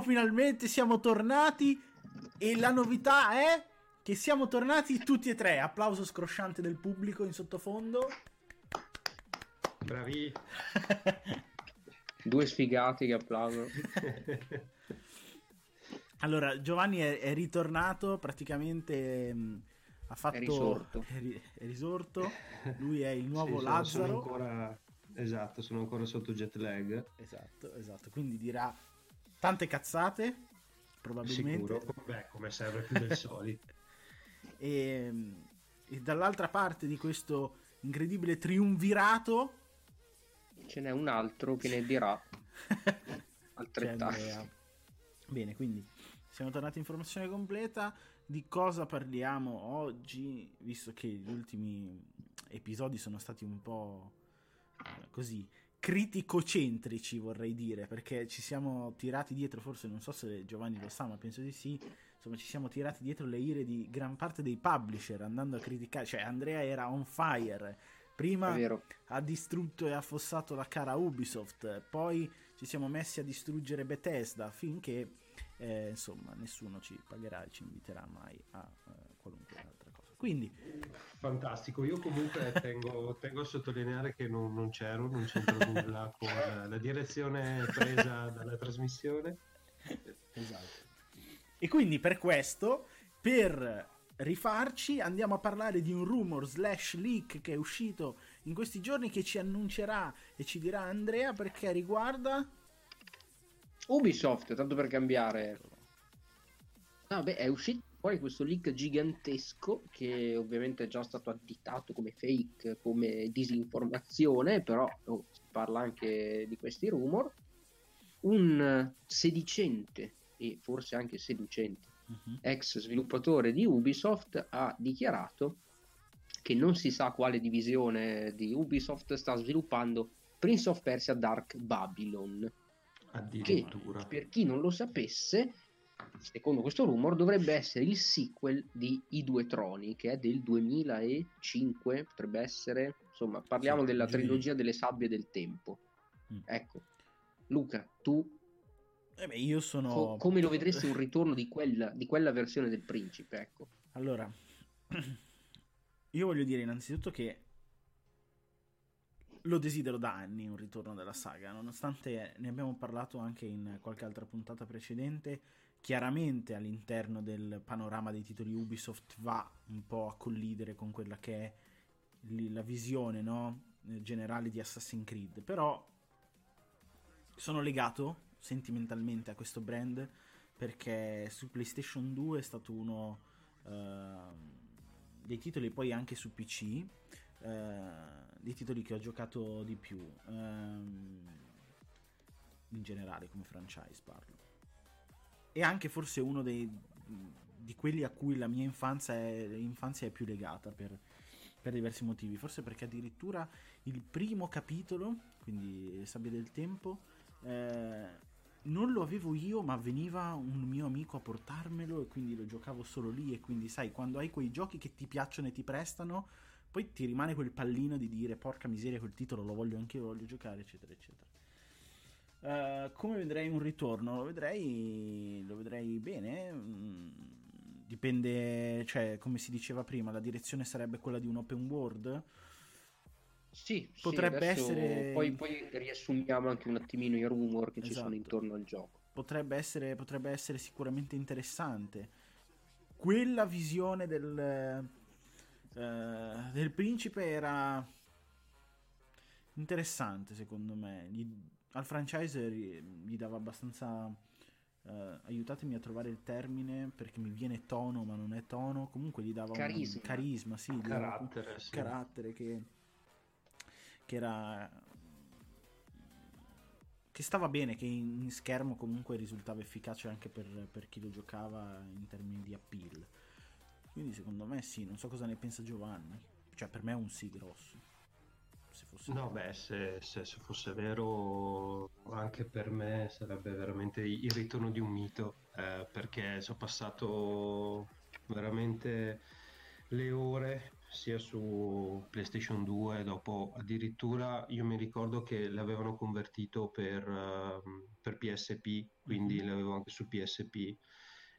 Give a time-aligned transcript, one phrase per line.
[0.00, 1.80] siamo finalmente, siamo tornati
[2.38, 3.66] e la novità è
[4.02, 5.60] che siamo tornati tutti e tre.
[5.60, 8.08] Applauso scrosciante del pubblico in sottofondo.
[9.84, 10.32] Bravi.
[12.24, 13.66] Due sfigati che applaudono.
[16.20, 19.34] allora, Giovanni è, è ritornato praticamente.
[19.34, 19.62] Mh,
[20.08, 20.36] ha fatto.
[20.36, 21.04] È risorto.
[21.08, 22.30] È, ri, è risorto.
[22.78, 24.06] Lui è il nuovo sì, Lazzaro.
[24.06, 24.78] Sono ancora,
[25.14, 27.04] esatto, sono ancora sotto jet lag.
[27.16, 28.10] Esatto, esatto.
[28.10, 28.74] Quindi dirà
[29.40, 30.46] tante cazzate.
[31.00, 31.74] Probabilmente.
[31.74, 33.72] Sicuro, Beh, come serve più del solito.
[34.58, 35.12] e,
[35.86, 39.54] e dall'altra parte di questo incredibile triunvirato
[40.66, 42.20] ce n'è un altro che ne dirà
[43.54, 44.58] altrettanto.
[45.26, 45.84] Bene, quindi
[46.28, 47.92] siamo tornati in formazione completa.
[48.24, 52.00] Di cosa parliamo oggi, visto che gli ultimi
[52.48, 54.12] episodi sono stati un po'
[54.84, 55.48] eh, così
[55.80, 61.06] criticocentrici, vorrei dire, perché ci siamo tirati dietro, forse non so se Giovanni lo sa,
[61.06, 61.80] ma penso di sì.
[62.16, 66.04] Insomma, ci siamo tirati dietro le ire di gran parte dei publisher andando a criticare,
[66.04, 67.78] cioè Andrea era on fire
[68.20, 68.54] Prima
[69.06, 75.20] ha distrutto e affossato la cara Ubisoft, poi ci siamo messi a distruggere Bethesda finché
[75.56, 79.09] eh, insomma nessuno ci pagherà e ci inviterà mai a cosa.
[80.20, 80.52] Quindi
[81.18, 81.82] fantastico.
[81.84, 86.28] Io comunque tengo, tengo a sottolineare che non, non c'ero, non c'entro nulla con
[86.68, 89.38] la direzione presa dalla trasmissione.
[90.34, 90.88] Esatto.
[91.56, 97.54] E quindi per questo, per rifarci, andiamo a parlare di un rumor slash leak che
[97.54, 102.46] è uscito in questi giorni che ci annuncerà e ci dirà Andrea perché riguarda
[103.88, 105.60] Ubisoft, tanto per cambiare.
[107.08, 112.10] Ah, beh, è uscito fuori questo leak gigantesco che ovviamente è già stato additato come
[112.10, 117.30] fake, come disinformazione, però oh, si parla anche di questi rumor.
[118.20, 122.38] Un sedicente e forse anche seducente uh-huh.
[122.40, 125.58] ex sviluppatore di Ubisoft, ha dichiarato
[126.42, 132.50] che non si sa quale divisione di Ubisoft sta sviluppando Prince of Persia Dark Babylon.
[133.12, 134.00] Addirittura.
[134.00, 135.52] Che, per chi non lo sapesse,
[136.18, 142.04] secondo questo rumor, dovrebbe essere il sequel di I Due Troni, che è del 2005,
[142.04, 145.78] potrebbe essere, insomma, parliamo sì, della trilogia delle sabbie del tempo.
[146.32, 146.40] Mm.
[146.44, 146.82] Ecco,
[147.48, 148.38] Luca, tu
[149.20, 149.88] eh beh, io sono...
[149.90, 153.68] Co- come lo vedresti un ritorno di quella, di quella versione del principe, ecco.
[153.92, 154.30] Allora,
[156.10, 157.42] io voglio dire innanzitutto che
[159.42, 164.06] lo desidero da anni un ritorno della saga, nonostante ne abbiamo parlato anche in qualche
[164.06, 165.40] altra puntata precedente,
[165.80, 171.34] chiaramente all'interno del panorama dei titoli Ubisoft va un po' a collidere con quella che
[171.34, 171.54] è
[172.50, 173.68] la visione no?
[173.80, 175.86] generale di Assassin's Creed, però
[177.34, 180.08] sono legato sentimentalmente a questo brand
[180.56, 183.20] perché su PlayStation 2 è stato uno
[183.62, 183.70] uh,
[185.22, 187.90] dei titoli poi anche su PC uh, eh,
[188.40, 190.30] dei titoli che ho giocato di più uh,
[192.68, 194.49] in generale come franchise parlo
[195.52, 196.68] e anche forse uno dei,
[197.58, 200.96] di quelli a cui la mia infanzia è, infanzia è più legata per,
[201.60, 203.48] per diversi motivi forse perché addirittura
[203.84, 206.98] il primo capitolo quindi Sabbia del Tempo
[207.42, 208.28] eh,
[208.62, 212.82] non lo avevo io, ma veniva un mio amico a portarmelo e quindi lo giocavo
[212.82, 213.32] solo lì.
[213.32, 216.28] E quindi, sai, quando hai quei giochi che ti piacciono e ti prestano,
[216.70, 220.04] poi ti rimane quel pallino di dire: Porca miseria, quel titolo lo voglio anche io,
[220.04, 221.29] voglio giocare, eccetera, eccetera.
[222.40, 224.16] Uh, come vedrei un ritorno?
[224.16, 226.52] Lo vedrei, lo vedrei bene.
[226.52, 227.08] Mm,
[227.86, 232.24] dipende, cioè, come si diceva prima, la direzione sarebbe quella di un open world
[233.50, 235.10] sì, potrebbe sì, essere.
[235.12, 237.86] Poi, poi, riassumiamo anche un attimino i rumor che esatto.
[237.86, 238.14] ci sono esatto.
[238.14, 239.00] intorno al gioco.
[239.12, 242.08] Potrebbe essere, potrebbe essere sicuramente interessante.
[242.96, 244.88] Quella visione del,
[245.74, 247.86] uh, del principe era
[249.54, 251.06] interessante, secondo me.
[251.10, 251.26] Gli,
[251.72, 254.12] al franchise gli dava abbastanza.
[254.82, 258.88] Uh, aiutatemi a trovare il termine perché mi viene tono, ma non è tono.
[258.88, 261.70] Comunque gli dava carisma, un carisma, sì, carattere, sì.
[261.70, 262.62] carattere che
[264.10, 264.68] che era
[267.12, 271.84] che stava bene, che in schermo comunque risultava efficace anche per, per, chi lo giocava
[271.92, 273.06] in termini di appeal.
[273.92, 276.18] Quindi secondo me sì, non so cosa ne pensa Giovanni.
[276.54, 277.78] Cioè per me è un sì grosso.
[278.80, 279.46] Se fosse no, vero.
[279.46, 284.88] beh, se, se, se, fosse vero anche per me sarebbe veramente il ritorno di un
[284.88, 287.88] mito, eh, perché sono passato
[288.26, 289.20] veramente
[289.88, 297.06] le ore sia su PlayStation 2, dopo addirittura io mi ricordo che l'avevano convertito per,
[297.06, 297.62] uh,
[298.00, 299.46] per PSP, quindi mm-hmm.
[299.46, 300.74] l'avevo anche su PSP.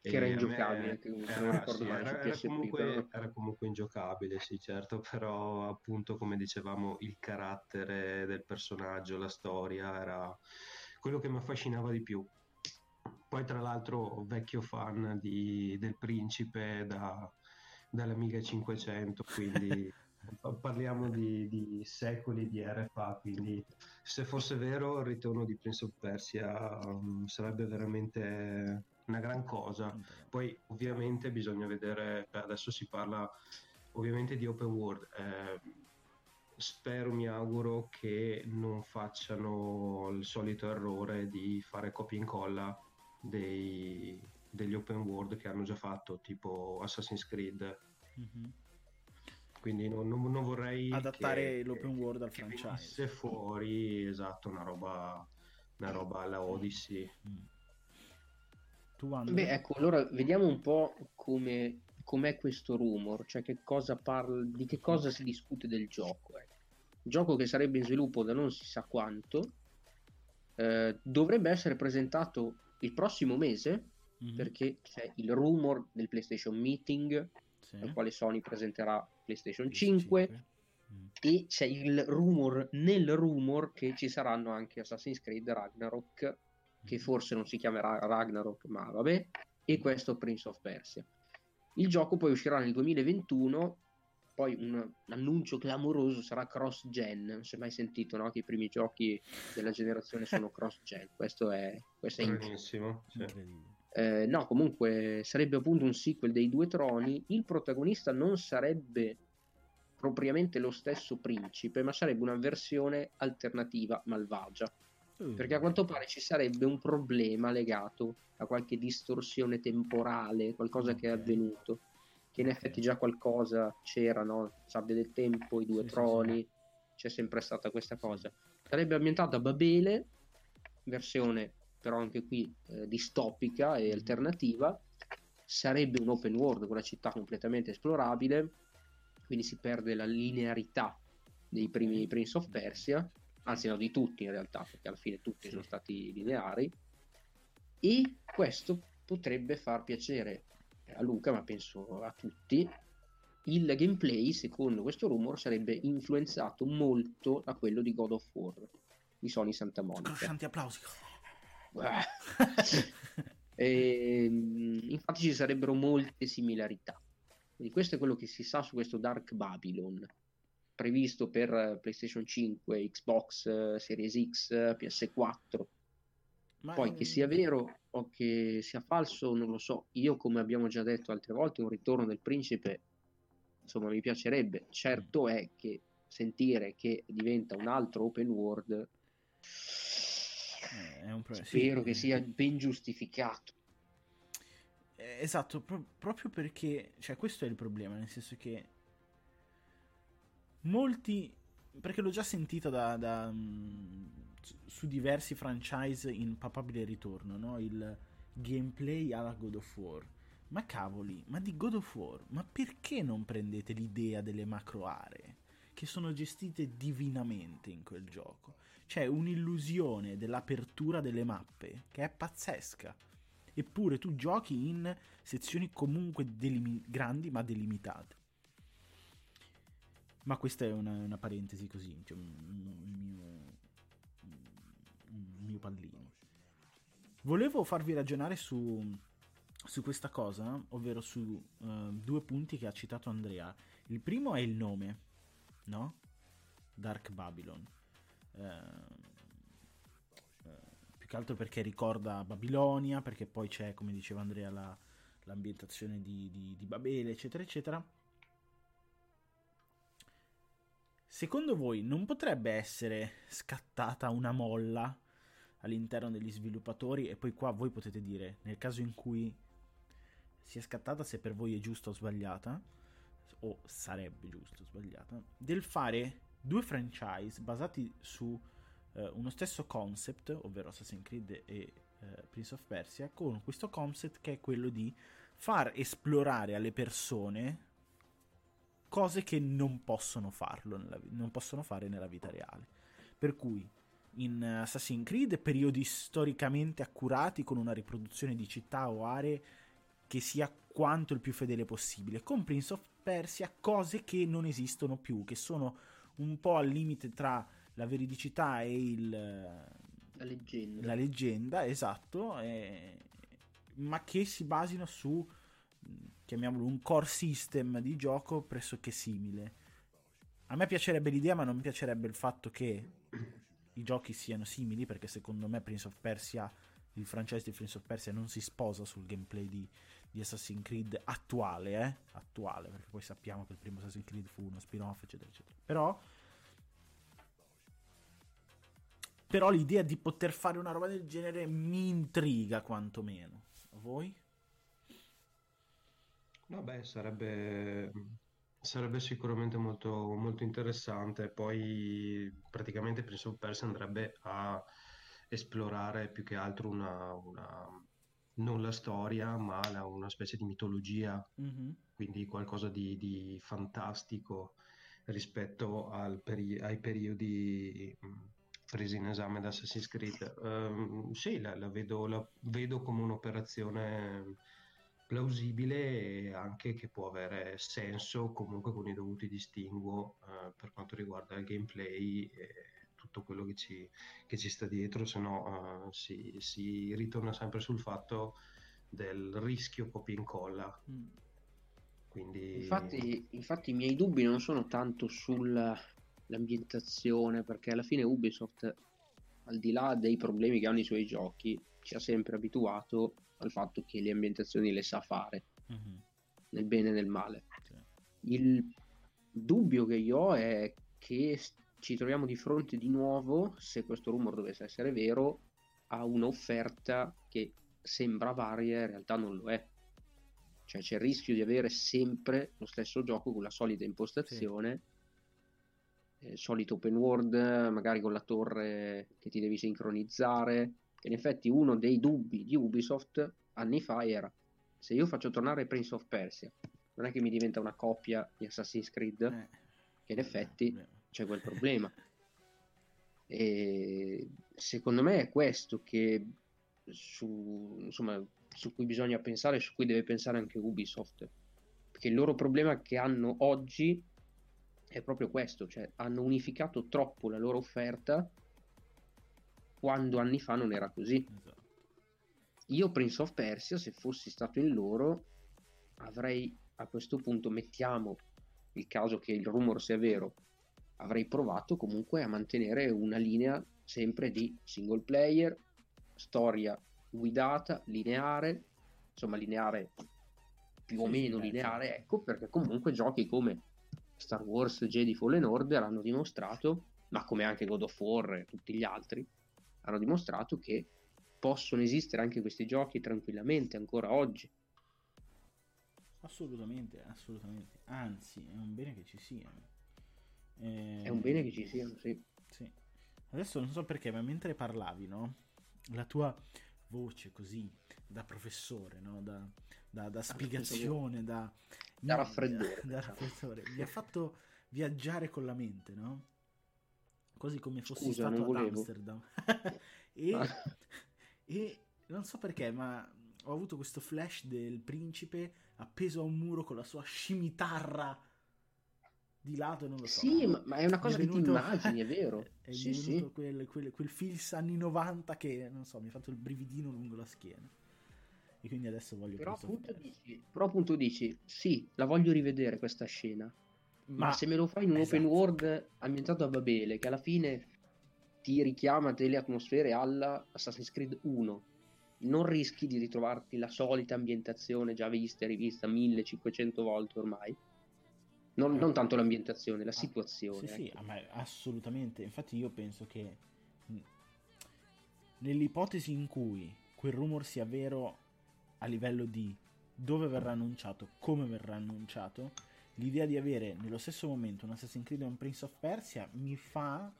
[0.01, 3.07] Che era ingiocabile, era, sì, era, era, comunque, però...
[3.11, 10.01] era, comunque, ingiocabile, sì, certo, però appunto come dicevamo il carattere del personaggio, la storia
[10.01, 10.39] era
[10.99, 12.25] quello che mi affascinava di più.
[13.29, 17.31] Poi tra l'altro vecchio fan di, del principe da,
[17.91, 19.93] dall'Amiga 500, quindi
[20.59, 23.63] parliamo di, di, secoli di RFA, quindi
[24.01, 29.95] se fosse vero il ritorno di Prince of Persia um, sarebbe veramente una gran cosa.
[30.29, 33.29] Poi ovviamente bisogna vedere, adesso si parla
[33.93, 35.07] ovviamente di open world.
[35.17, 35.61] Eh,
[36.55, 42.79] spero, mi auguro che non facciano il solito errore di fare copia e incolla
[43.19, 47.79] dei, degli open world che hanno già fatto, tipo Assassin's Creed.
[48.19, 48.49] Mm-hmm.
[49.59, 52.77] Quindi non, non, non, vorrei adattare che, l'open world al franchise.
[52.77, 55.27] Se fuori, esatto, una roba,
[55.77, 57.07] una roba alla Odyssey.
[57.27, 57.43] Mm.
[59.01, 64.43] Tu, Beh, ecco, allora vediamo un po' come com'è questo rumor, cioè che cosa parla,
[64.43, 66.37] di che cosa si discute del gioco.
[66.37, 66.45] Eh.
[67.01, 69.53] Gioco che sarebbe in sviluppo da non si sa quanto,
[70.53, 73.85] eh, dovrebbe essere presentato il prossimo mese
[74.23, 74.35] mm-hmm.
[74.35, 77.27] perché c'è il rumor del PlayStation Meeting
[77.59, 77.77] sì.
[77.77, 80.45] al quale Sony presenterà PlayStation 5, 5.
[80.93, 81.05] Mm.
[81.21, 86.37] e c'è il rumor nel rumor che ci saranno anche Assassin's Creed Ragnarok
[86.83, 86.99] che mm.
[86.99, 89.27] forse non si chiamerà Ragnarok ma vabbè
[89.65, 91.05] e questo Prince of Persia
[91.75, 93.77] il gioco poi uscirà nel 2021
[94.33, 98.29] poi un, un annuncio clamoroso sarà cross gen non si è mai sentito no?
[98.31, 99.21] che i primi giochi
[99.53, 102.81] della generazione sono cross gen questo è, questo è sì.
[103.93, 109.17] eh, no comunque sarebbe appunto un sequel dei due troni il protagonista non sarebbe
[109.97, 114.71] propriamente lo stesso principe ma sarebbe una versione alternativa malvagia
[115.21, 115.35] mm.
[115.35, 121.01] perché a quanto pare ci sarebbe un problema legato a qualche distorsione temporale qualcosa okay.
[121.01, 121.79] che è avvenuto
[122.31, 124.63] che in effetti già qualcosa c'era, no?
[124.65, 126.47] Sabbia del tempo, i due sì, troni, sì, sì.
[126.95, 128.31] c'è sempre stata questa cosa.
[128.67, 130.05] Sarebbe ambientata a Babele,
[130.85, 131.51] versione
[131.81, 133.91] però anche qui eh, distopica e mm.
[133.93, 134.79] alternativa,
[135.43, 138.49] sarebbe un open world la città completamente esplorabile,
[139.25, 140.97] quindi si perde la linearità
[141.49, 143.09] dei primi Prince of Persia,
[143.43, 146.71] anzi no, di tutti in realtà, perché alla fine tutti sono stati lineari,
[147.79, 150.43] e questo potrebbe far piacere
[150.95, 152.69] a Luca, ma penso a tutti,
[153.45, 158.53] il gameplay, secondo questo rumor, sarebbe influenzato molto da quello di God of War
[159.17, 160.09] di Sony Santa Monica.
[160.09, 160.79] Scroscianti applausi.
[163.55, 166.99] e, ehm, infatti ci sarebbero molte similarità.
[167.55, 170.05] Quindi questo è quello che si sa su questo Dark Babylon,
[170.81, 175.65] previsto per PlayStation 5, Xbox Series X, PS4
[176.61, 179.87] ma Poi che sia vero o che sia falso, non lo so.
[179.93, 182.81] Io, come abbiamo già detto altre volte, un ritorno del principe,
[183.63, 184.67] insomma, mi piacerebbe.
[184.69, 188.87] Certo è che sentire che diventa un altro open world,
[190.71, 191.85] eh, pro- spero sì.
[191.85, 193.53] che sia ben giustificato.
[194.95, 198.65] Eh, esatto, pro- proprio perché, cioè, questo è il problema, nel senso che
[200.61, 201.33] molti,
[201.79, 203.33] perché l'ho già sentito da, da
[204.65, 207.59] su diversi franchise in papabile ritorno, no?
[207.59, 207.97] Il
[208.33, 210.05] gameplay alla God of War.
[210.49, 215.37] Ma cavoli, ma di God of War, ma perché non prendete l'idea delle macro aree?
[215.73, 218.55] Che sono gestite divinamente in quel gioco.
[218.85, 222.93] C'è un'illusione dell'apertura delle mappe che è pazzesca.
[223.53, 228.15] Eppure tu giochi in sezioni comunque delimi- grandi ma delimitate.
[230.23, 233.41] Ma questa è una, una parentesi così, cioè un, un mio
[235.51, 236.11] mio pallino.
[237.23, 238.97] Volevo farvi ragionare su,
[239.65, 243.53] su questa cosa, ovvero su uh, due punti che ha citato Andrea.
[243.87, 244.99] Il primo è il nome,
[245.65, 245.99] no?
[246.73, 247.67] Dark Babylon.
[248.31, 248.43] Uh,
[250.43, 250.49] uh,
[250.97, 254.75] più che altro perché ricorda Babilonia, perché poi c'è, come diceva Andrea, la,
[255.25, 257.83] l'ambientazione di, di, di Babele, eccetera, eccetera.
[261.13, 264.97] Secondo voi non potrebbe essere scattata una molla
[265.57, 267.09] all'interno degli sviluppatori?
[267.09, 269.31] E poi qua voi potete dire nel caso in cui
[270.41, 272.59] sia scattata se per voi è giusta o sbagliata
[273.39, 278.39] o sarebbe giusta o sbagliata del fare due franchise basati su
[278.93, 284.19] eh, uno stesso concept ovvero Assassin's Creed e eh, Prince of Persia con questo concept
[284.21, 284.95] che è quello di
[285.35, 287.70] far esplorare alle persone
[288.91, 292.67] cose che non possono farlo, nella, non possono fare nella vita reale.
[293.17, 293.65] Per cui
[294.15, 299.41] in Assassin's Creed periodi storicamente accurati con una riproduzione di città o aree
[300.07, 302.21] che sia quanto il più fedele possibile.
[302.21, 305.77] Con Prince of Persia cose che non esistono più, che sono
[306.15, 310.85] un po' al limite tra la veridicità e il, la leggenda.
[310.85, 312.97] La leggenda, esatto, e,
[313.75, 315.25] ma che si basino su,
[316.31, 319.53] chiamiamolo, un core system di gioco pressoché simile.
[320.47, 322.91] A me piacerebbe l'idea, ma non mi piacerebbe il fatto che
[323.73, 326.49] i giochi siano simili, perché secondo me Prince of Persia,
[326.93, 329.67] il franchise di Prince of Persia non si sposa sul gameplay di,
[330.09, 331.95] di Assassin's Creed attuale, eh?
[332.13, 335.55] attuale, perché poi sappiamo che il primo Assassin's Creed fu uno spin-off, eccetera, eccetera.
[335.65, 336.01] Però,
[339.27, 343.41] però l'idea di poter fare una roba del genere mi intriga quantomeno.
[343.71, 344.15] A voi?
[346.51, 347.91] Vabbè, sarebbe,
[348.59, 351.29] sarebbe sicuramente molto, molto interessante.
[351.29, 354.61] Poi praticamente Prince of Persia andrebbe a
[355.29, 357.81] esplorare più che altro una, una
[358.35, 361.69] non la storia, ma la, una specie di mitologia, mm-hmm.
[361.95, 364.55] quindi qualcosa di, di, fantastico
[365.05, 368.07] rispetto al peri- ai periodi mh,
[368.69, 370.33] presi in esame da Assassin's Creed.
[370.41, 374.35] Um, sì, la, la, vedo, la, vedo, come un'operazione
[375.11, 380.95] plausibile e anche che può avere senso comunque con i dovuti distinguo uh, per quanto
[380.95, 382.29] riguarda il gameplay.
[382.33, 382.47] E,
[382.95, 383.89] tutto quello che ci,
[384.27, 388.35] che ci sta dietro, se no uh, si, si, ritorna sempre sul fatto
[388.87, 390.83] del rischio copia e incolla.
[390.89, 391.07] Mm.
[392.07, 392.57] Quindi...
[392.57, 398.71] Infatti, infatti i miei dubbi non sono tanto sull'ambientazione, perché alla fine Ubisoft,
[399.45, 403.51] al di là dei problemi che hanno i suoi giochi, ci ha sempre abituato al
[403.51, 405.97] fatto che le ambientazioni le sa fare, mm-hmm.
[406.49, 407.45] nel bene e nel male.
[407.63, 407.75] Sì.
[408.33, 408.73] Il
[409.31, 411.39] dubbio che io ho è che
[411.79, 415.41] ci troviamo di fronte di nuovo, se questo rumore dovesse essere vero,
[415.87, 419.67] a un'offerta che sembra varia, in realtà non lo è.
[420.65, 424.81] Cioè c'è il rischio di avere sempre lo stesso gioco con la solita impostazione,
[426.19, 426.27] sì.
[426.27, 427.33] eh, solito open world,
[427.71, 430.73] magari con la torre che ti devi sincronizzare.
[431.03, 434.31] In effetti uno dei dubbi di Ubisoft anni fa era
[434.77, 436.51] se io faccio tornare Prince of Persia,
[436.95, 439.49] non è che mi diventa una copia di Assassin's Creed, eh.
[440.03, 440.75] che in effetti...
[440.75, 441.91] Eh c'è quel problema.
[443.27, 446.25] E secondo me è questo che
[446.85, 451.29] su, insomma, su cui bisogna pensare, su cui deve pensare anche Ubisoft.
[451.91, 454.01] Perché il loro problema che hanno oggi
[454.87, 458.29] è proprio questo, cioè hanno unificato troppo la loro offerta
[459.81, 461.25] quando anni fa non era così.
[461.27, 461.59] Esatto.
[462.67, 465.25] Io Prince of Persia, se fossi stato in loro,
[465.97, 468.15] avrei a questo punto mettiamo
[468.73, 470.33] il caso che il rumor sia vero,
[470.97, 475.57] avrei provato comunque a mantenere una linea sempre di single player,
[476.13, 478.63] storia guidata, lineare,
[479.11, 479.91] insomma lineare
[480.85, 483.61] più o meno lineare, ecco, perché comunque giochi come
[484.15, 488.73] Star Wars Jedi Fallen Order hanno dimostrato, ma come anche God of War e tutti
[488.73, 489.27] gli altri,
[489.81, 490.87] hanno dimostrato che
[491.39, 494.49] possono esistere anche questi giochi tranquillamente ancora oggi.
[496.21, 497.79] Assolutamente, assolutamente.
[497.85, 499.69] Anzi, è un bene che ci siano.
[500.59, 502.23] Eh, è un bene che ci siano, sì.
[502.49, 502.69] sì.
[503.29, 505.35] Adesso non so perché, ma mentre parlavi, no?
[505.93, 506.35] La tua
[506.89, 507.71] voce così,
[508.05, 509.21] da professore, no?
[509.21, 509.49] Da,
[509.89, 511.51] da, da spiegazione, da...
[511.99, 512.81] Da raffreddore.
[512.85, 513.63] Da, da raffreddore.
[513.75, 514.37] Mi ha fatto
[514.69, 516.27] viaggiare con la mente, no?
[517.41, 519.19] Quasi come fossi Scusa, stato ad Amsterdam.
[520.13, 520.47] e, ah.
[521.45, 523.03] e non so perché, ma
[523.45, 528.15] ho avuto questo flash del principe appeso a un muro con la sua scimitarra
[529.41, 530.19] di lato non lo so.
[530.19, 531.37] Sì, ma, ma è una cosa è venuto...
[531.39, 532.45] che ti immagini, è vero.
[532.61, 533.27] è sì, sì.
[533.33, 537.15] Quel, quel, quel feels anni 90 che, non so, mi ha fatto il brividino lungo
[537.15, 537.67] la schiena.
[538.61, 539.37] E quindi adesso voglio...
[539.37, 543.51] Però appunto, dici, però appunto dici, sì, la voglio rivedere questa scena.
[544.11, 545.15] Ma, ma se me lo fai in un esatto.
[545.15, 547.67] open world ambientato a Babele, che alla fine
[548.41, 551.63] ti richiama delle atmosfere alla Assassin's Creed 1,
[552.19, 557.55] non rischi di ritrovarti la solita ambientazione già vista e rivista 1500 volte ormai
[558.53, 560.67] non, non tanto l'ambientazione, la ah, situazione.
[560.67, 561.03] Sì, ecco.
[561.03, 562.23] sì, assolutamente.
[562.23, 563.37] Infatti io penso che
[565.39, 568.17] nell'ipotesi in cui quel rumor sia vero
[568.79, 569.55] a livello di
[569.93, 572.51] dove verrà annunciato, come verrà annunciato,
[573.01, 576.55] l'idea di avere nello stesso momento un Assassin's Creed e un Prince of Persia mi
[576.55, 577.11] fa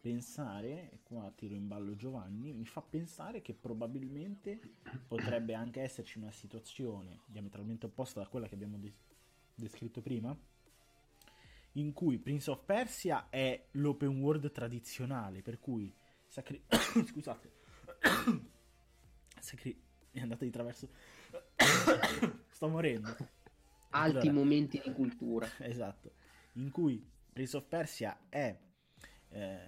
[0.00, 4.60] pensare, e qua tiro in ballo Giovanni, mi fa pensare che probabilmente
[5.06, 8.92] potrebbe anche esserci una situazione diametralmente opposta da quella che abbiamo des-
[9.54, 10.36] descritto prima,
[11.76, 15.94] in cui Prince of Persia è l'open world tradizionale, per cui
[16.26, 16.62] sacri...
[17.06, 17.52] scusate.
[19.40, 19.80] sacri...
[20.10, 20.90] è andata di traverso.
[22.50, 23.40] Sto morendo.
[23.92, 25.48] Alti allora, momenti di cultura.
[25.60, 26.12] Esatto.
[26.54, 28.56] In cui Prince of Persia è
[29.30, 29.58] eh,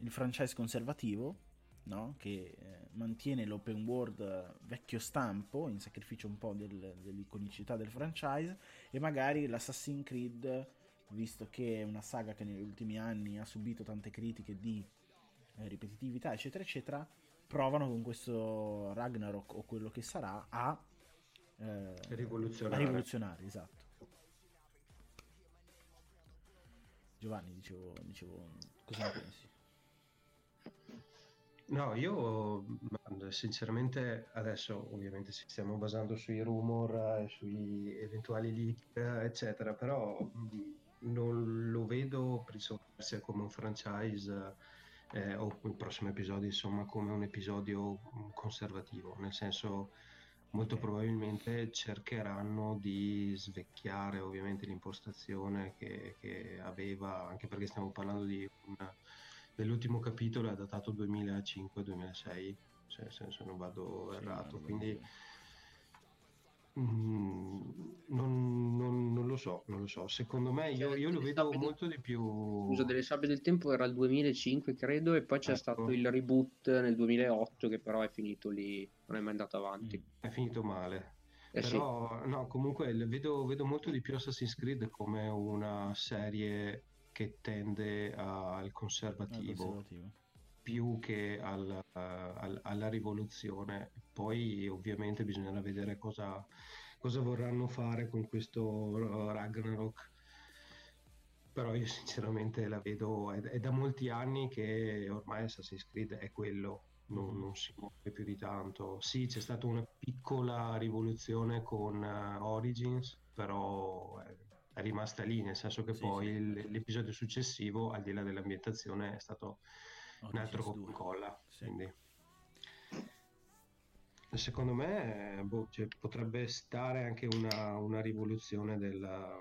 [0.00, 1.38] il franchise conservativo,
[1.84, 2.14] no?
[2.18, 8.58] che eh, mantiene l'open world vecchio stampo in sacrificio un po' del, dell'iconicità del franchise
[8.90, 10.68] e magari l'Assassin's Creed
[11.08, 14.84] visto che è una saga che negli ultimi anni ha subito tante critiche di
[15.56, 17.08] eh, ripetitività eccetera eccetera
[17.46, 20.76] provano con questo Ragnarok o quello che sarà a,
[21.58, 22.82] eh, rivoluzionare.
[22.82, 23.82] a rivoluzionare esatto
[27.18, 28.50] Giovanni dicevo, dicevo
[28.84, 29.52] cosa ne pensi?
[31.66, 32.66] No, io
[33.30, 40.18] sinceramente adesso ovviamente ci stiamo basando sui rumor e sui eventuali leak, eccetera, però
[40.98, 44.56] non lo vedo Prince of come un franchise
[45.12, 47.98] eh, o il prossimo episodio insomma come un episodio
[48.34, 49.92] conservativo, nel senso
[50.54, 58.48] molto probabilmente cercheranno di svecchiare ovviamente l'impostazione che, che aveva, anche perché stiamo parlando di
[58.66, 58.94] una
[59.54, 62.54] dell'ultimo capitolo è datato 2005-2006,
[62.88, 64.98] cioè, se, se non vado errato, quindi
[66.78, 67.60] mm,
[68.08, 70.08] non, non, non, lo so, non lo so.
[70.08, 72.66] Secondo me io, io lo vedo molto di più.
[72.66, 75.58] Scusa, delle sabbie del tempo era il 2005, credo, e poi c'è ecco.
[75.58, 80.02] stato il reboot nel 2008, che però è finito lì, non è mai andato avanti.
[80.20, 81.12] È finito male.
[81.52, 82.28] Eh però, sì.
[82.28, 88.72] no, comunque vedo, vedo molto di più Assassin's Creed come una serie che tende al
[88.72, 90.10] conservativo, conservativo.
[90.64, 93.92] Più che al, uh, al, alla rivoluzione.
[94.12, 96.44] Poi ovviamente bisognerà vedere cosa,
[96.98, 100.12] cosa vorranno fare con questo Ragnarok.
[101.52, 106.32] Però io sinceramente la vedo, è, è da molti anni che ormai Assassin's Creed è
[106.32, 107.38] quello, non, mm-hmm.
[107.38, 108.98] non, si muove più di tanto.
[109.00, 114.36] Sì, c'è stata una piccola rivoluzione con uh, Origins, però eh,
[114.72, 116.70] è rimasta lì, nel senso che sì, poi sì.
[116.70, 119.58] l'episodio successivo, al di là dell'ambientazione, è stato
[120.32, 121.42] un altro Coca-Cola.
[121.48, 121.64] Sì.
[121.64, 121.92] Quindi.
[124.34, 129.38] Secondo me boh, cioè, potrebbe stare anche una, una rivoluzione della,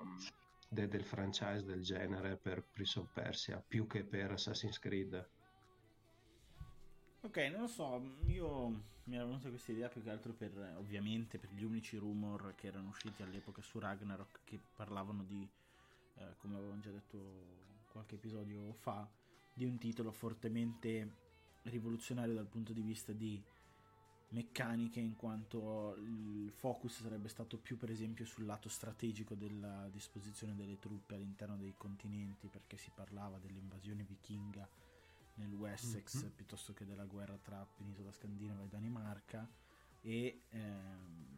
[0.70, 5.30] de, del franchise del genere per Prince of Persia più che per Assassin's Creed.
[7.22, 8.70] Ok, non lo so, io
[9.06, 12.68] mi era venuta questa idea più che altro per, ovviamente, per gli unici rumor che
[12.68, 15.50] erano usciti all'epoca su Ragnarok che parlavano di,
[16.16, 19.10] eh, come avevamo già detto qualche episodio fa,
[19.54, 21.22] di un titolo fortemente
[21.64, 23.42] rivoluzionario dal punto di vista di
[24.30, 30.56] meccaniche in quanto il focus sarebbe stato più per esempio sul lato strategico della disposizione
[30.56, 34.68] delle truppe all'interno dei continenti perché si parlava dell'invasione vichinga
[35.36, 36.34] nel Wessex mm-hmm.
[36.36, 39.48] piuttosto che della guerra tra penisola scandinava e Danimarca
[40.02, 41.38] e, ehm,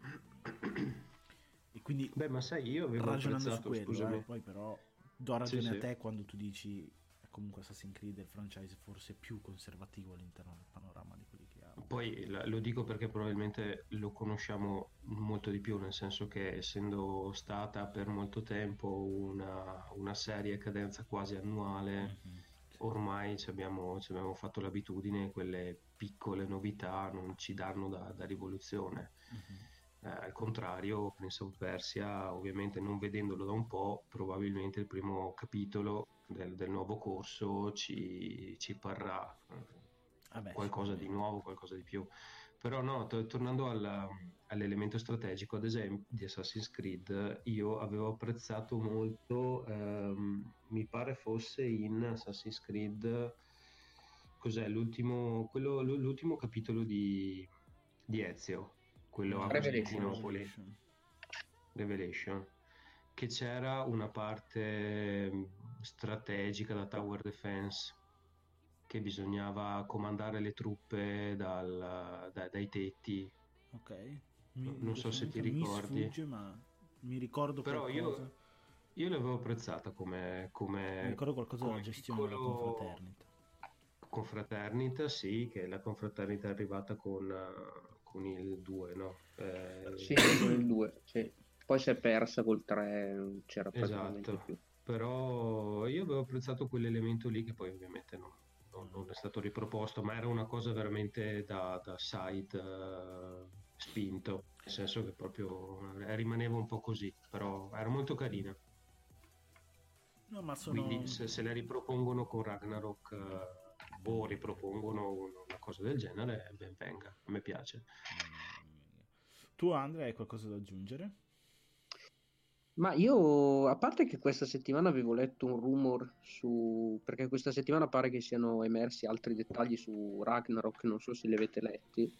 [1.73, 4.77] e quindi beh ma sai io avevo ragionando su quello eh, poi però
[5.17, 5.97] do ragione sì, a te sì.
[5.97, 6.89] quando tu dici
[7.35, 11.59] comunque Assassin's Creed è il franchise forse più conservativo all'interno del panorama di quelli che
[11.59, 17.33] ha poi lo dico perché probabilmente lo conosciamo molto di più nel senso che essendo
[17.33, 22.43] stata per molto tempo una, una serie a cadenza quasi annuale mm-hmm
[22.79, 28.25] ormai ci abbiamo, ci abbiamo, fatto l'abitudine, quelle piccole novità non ci danno da, da
[28.25, 29.13] rivoluzione.
[29.31, 29.74] Uh-huh.
[30.05, 35.33] Eh, al contrario, Prince of Persia, ovviamente non vedendolo da un po', probabilmente il primo
[35.33, 42.05] capitolo del, del nuovo corso ci, ci parrà eh, qualcosa di nuovo, qualcosa di più.
[42.61, 44.07] Però no, to- tornando alla,
[44.47, 51.65] all'elemento strategico, ad esempio, di Assassin's Creed, io avevo apprezzato molto, ehm, mi pare fosse
[51.65, 53.33] in Assassin's Creed,
[54.37, 57.47] cos'è l'ultimo, quello, l'ultimo capitolo di,
[58.05, 58.74] di Ezio,
[59.15, 60.39] quello a Costantinopoli.
[60.39, 60.75] Revelation.
[61.71, 62.47] Revelation.
[63.13, 65.31] Che c'era una parte
[65.79, 67.95] strategica da Tower Defense
[68.85, 73.31] che bisognava comandare le truppe dal, da, dai tetti.
[73.71, 73.91] Ok.
[74.53, 75.93] Mi, non so se ti ricordi.
[75.93, 76.59] Mi sfugge, ma
[77.01, 78.21] mi ricordo Però qualcosa.
[78.21, 78.35] io,
[78.95, 82.43] io l'avevo apprezzata come, come mi ricordo qualcosa della gestione piccolo...
[82.43, 83.23] della confraternita.
[84.09, 87.33] Confraternita, sì, che la confraternita è arrivata con,
[88.15, 89.17] con il 2, no?
[89.35, 89.97] Eh...
[89.97, 91.29] Sì, con il 2, sì.
[91.65, 94.45] Poi si è persa col 3, non c'era praticamente esatto.
[94.45, 94.57] più.
[94.83, 98.35] Però io avevo apprezzato quell'elemento lì che poi ovviamente no,
[98.71, 104.43] non, non, è stato riproposto, ma era una cosa veramente da, da site uh, spinto,
[104.63, 108.55] nel senso che proprio rimaneva un po' così, però era molto carina.
[110.27, 110.85] No, ma sono...
[110.85, 113.64] Quindi se, se le ripropongono con Ragnarok uh,
[114.05, 117.83] o ripropongono una cosa del genere, ben venga, a me piace.
[119.55, 121.11] Tu Andrea hai qualcosa da aggiungere?
[122.75, 126.99] Ma io, a parte che questa settimana avevo letto un rumor su...
[127.05, 131.35] perché questa settimana pare che siano emersi altri dettagli su Ragnarok, non so se li
[131.35, 132.13] avete letti.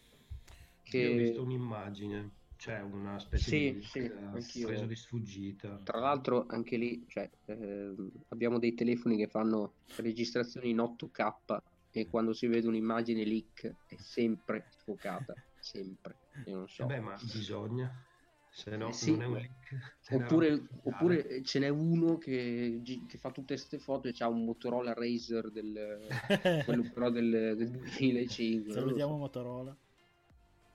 [0.81, 0.97] Che...
[0.97, 5.81] Io ho visto un'immagine, cioè una specie sì, di sì, uh, preso di sfuggita.
[5.83, 7.93] Tra l'altro anche lì cioè, eh,
[8.29, 11.57] abbiamo dei telefoni che fanno registrazioni in 8K
[11.99, 16.17] e quando si vede un'immagine leak è sempre sfocata, sempre.
[16.45, 16.85] Io non so.
[16.85, 17.91] Beh, ma bisogna
[18.55, 19.95] se no eh sì, non è un link.
[20.11, 24.93] Oppure, oppure, ce n'è uno che, che fa tutte queste foto e ha un Motorola
[24.93, 26.07] Razer del,
[26.63, 28.71] quello però del, del 2005.
[28.71, 29.17] Salutiamo so.
[29.17, 29.77] Motorola.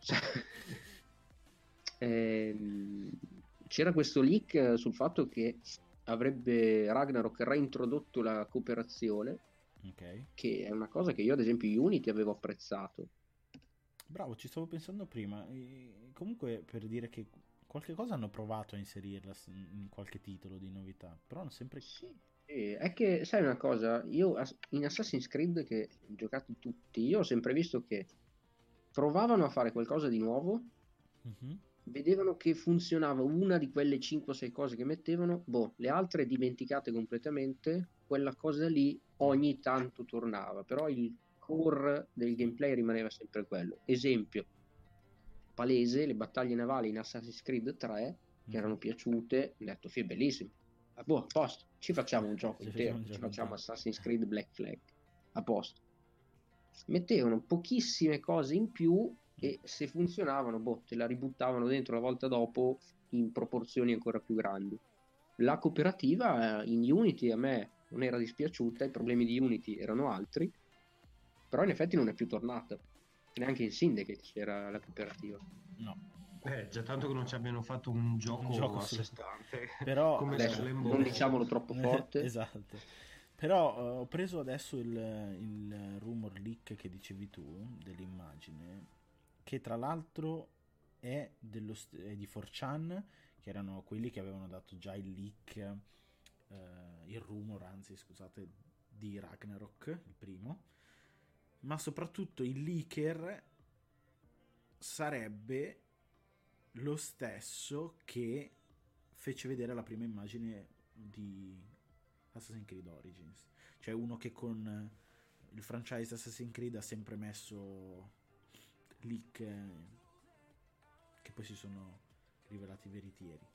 [2.00, 2.56] eh,
[3.66, 5.60] c'era questo leak sul fatto che
[6.04, 9.38] avrebbe Ragnarok reintrodotto la cooperazione,
[9.88, 10.26] okay.
[10.34, 13.08] che è una cosa che io ad esempio Unity avevo apprezzato.
[14.06, 15.46] Bravo, ci stavo pensando prima.
[15.48, 17.26] E comunque per dire che
[17.66, 21.80] qualche cosa hanno provato a inserirla in qualche titolo di novità, però hanno sempre...
[21.80, 22.08] Sì,
[22.44, 24.34] è che, sai una cosa, io
[24.70, 28.06] in Assassin's Creed che ho giocato tutti, io ho sempre visto che
[28.90, 30.60] provavano a fare qualcosa di nuovo,
[31.28, 31.56] mm-hmm.
[31.84, 37.88] vedevano che funzionava una di quelle 5-6 cose che mettevano, boh, le altre dimenticate completamente,
[38.10, 43.82] quella cosa lì ogni tanto tornava, però il core del gameplay rimaneva sempre quello.
[43.84, 44.44] Esempio,
[45.54, 48.18] palese le battaglie navali in Assassin's Creed 3
[48.48, 48.78] che erano mm.
[48.78, 50.50] piaciute, ho detto, sì, bellissimo.
[50.94, 54.78] A boh, a posto, ci facciamo un gioco intero, ci facciamo Assassin's Creed Black Flag,
[55.34, 55.80] a posto.
[56.86, 59.62] Mettevano pochissime cose in più e mm.
[59.62, 64.76] se funzionavano, boh, te la ributtavano dentro la volta dopo in proporzioni ancora più grandi.
[65.36, 70.10] La cooperativa eh, in Unity a me non era dispiaciuta, i problemi di Unity erano
[70.10, 70.50] altri,
[71.48, 72.78] però in effetti non è più tornata
[73.34, 75.38] neanche in Syndicate c'era la cooperativa.
[75.76, 76.18] No.
[76.42, 79.68] Eh, già tanto che non ci abbiano fatto un gioco, un gioco a sé stante.
[79.84, 82.22] Però come adesso, non diciamolo troppo forte.
[82.22, 82.78] esatto.
[83.34, 88.86] Però uh, ho preso adesso il, il, rumor leak che dicevi tu dell'immagine,
[89.42, 90.48] che tra l'altro
[90.98, 93.02] è, dello, è di 4chan,
[93.40, 95.76] che erano quelli che avevano dato già il leak,
[96.50, 98.48] uh, il rumor, anzi scusate,
[98.88, 100.68] di Ragnarok, il primo
[101.60, 103.42] ma soprattutto il leaker
[104.78, 105.80] sarebbe
[106.72, 108.50] lo stesso che
[109.12, 111.58] fece vedere la prima immagine di
[112.32, 113.46] Assassin's Creed Origins,
[113.80, 114.90] cioè uno che con
[115.52, 118.18] il franchise Assassin's Creed ha sempre messo
[119.00, 119.44] leak
[121.22, 122.00] che poi si sono
[122.48, 123.46] rivelati veritieri.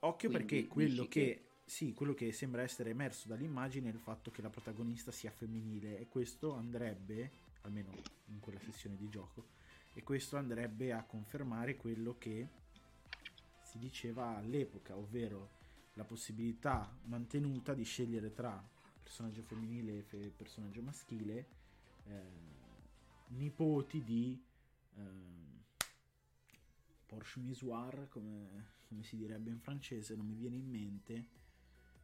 [0.00, 3.98] Occhio Quindi, perché quello che, che sì, quello che sembra essere emerso dall'immagine è il
[3.98, 7.30] fatto che la protagonista sia femminile e questo andrebbe,
[7.62, 7.92] almeno
[8.26, 9.48] in quella sessione di gioco,
[9.92, 12.48] e questo andrebbe a confermare quello che
[13.62, 15.56] si diceva all'epoca, ovvero
[15.94, 18.66] la possibilità mantenuta di scegliere tra
[19.02, 21.46] personaggio femminile e personaggio maschile,
[22.04, 22.22] eh,
[23.28, 24.40] nipoti di
[24.96, 25.00] eh,
[27.04, 31.26] Porsche Misoir, come, come si direbbe in francese, non mi viene in mente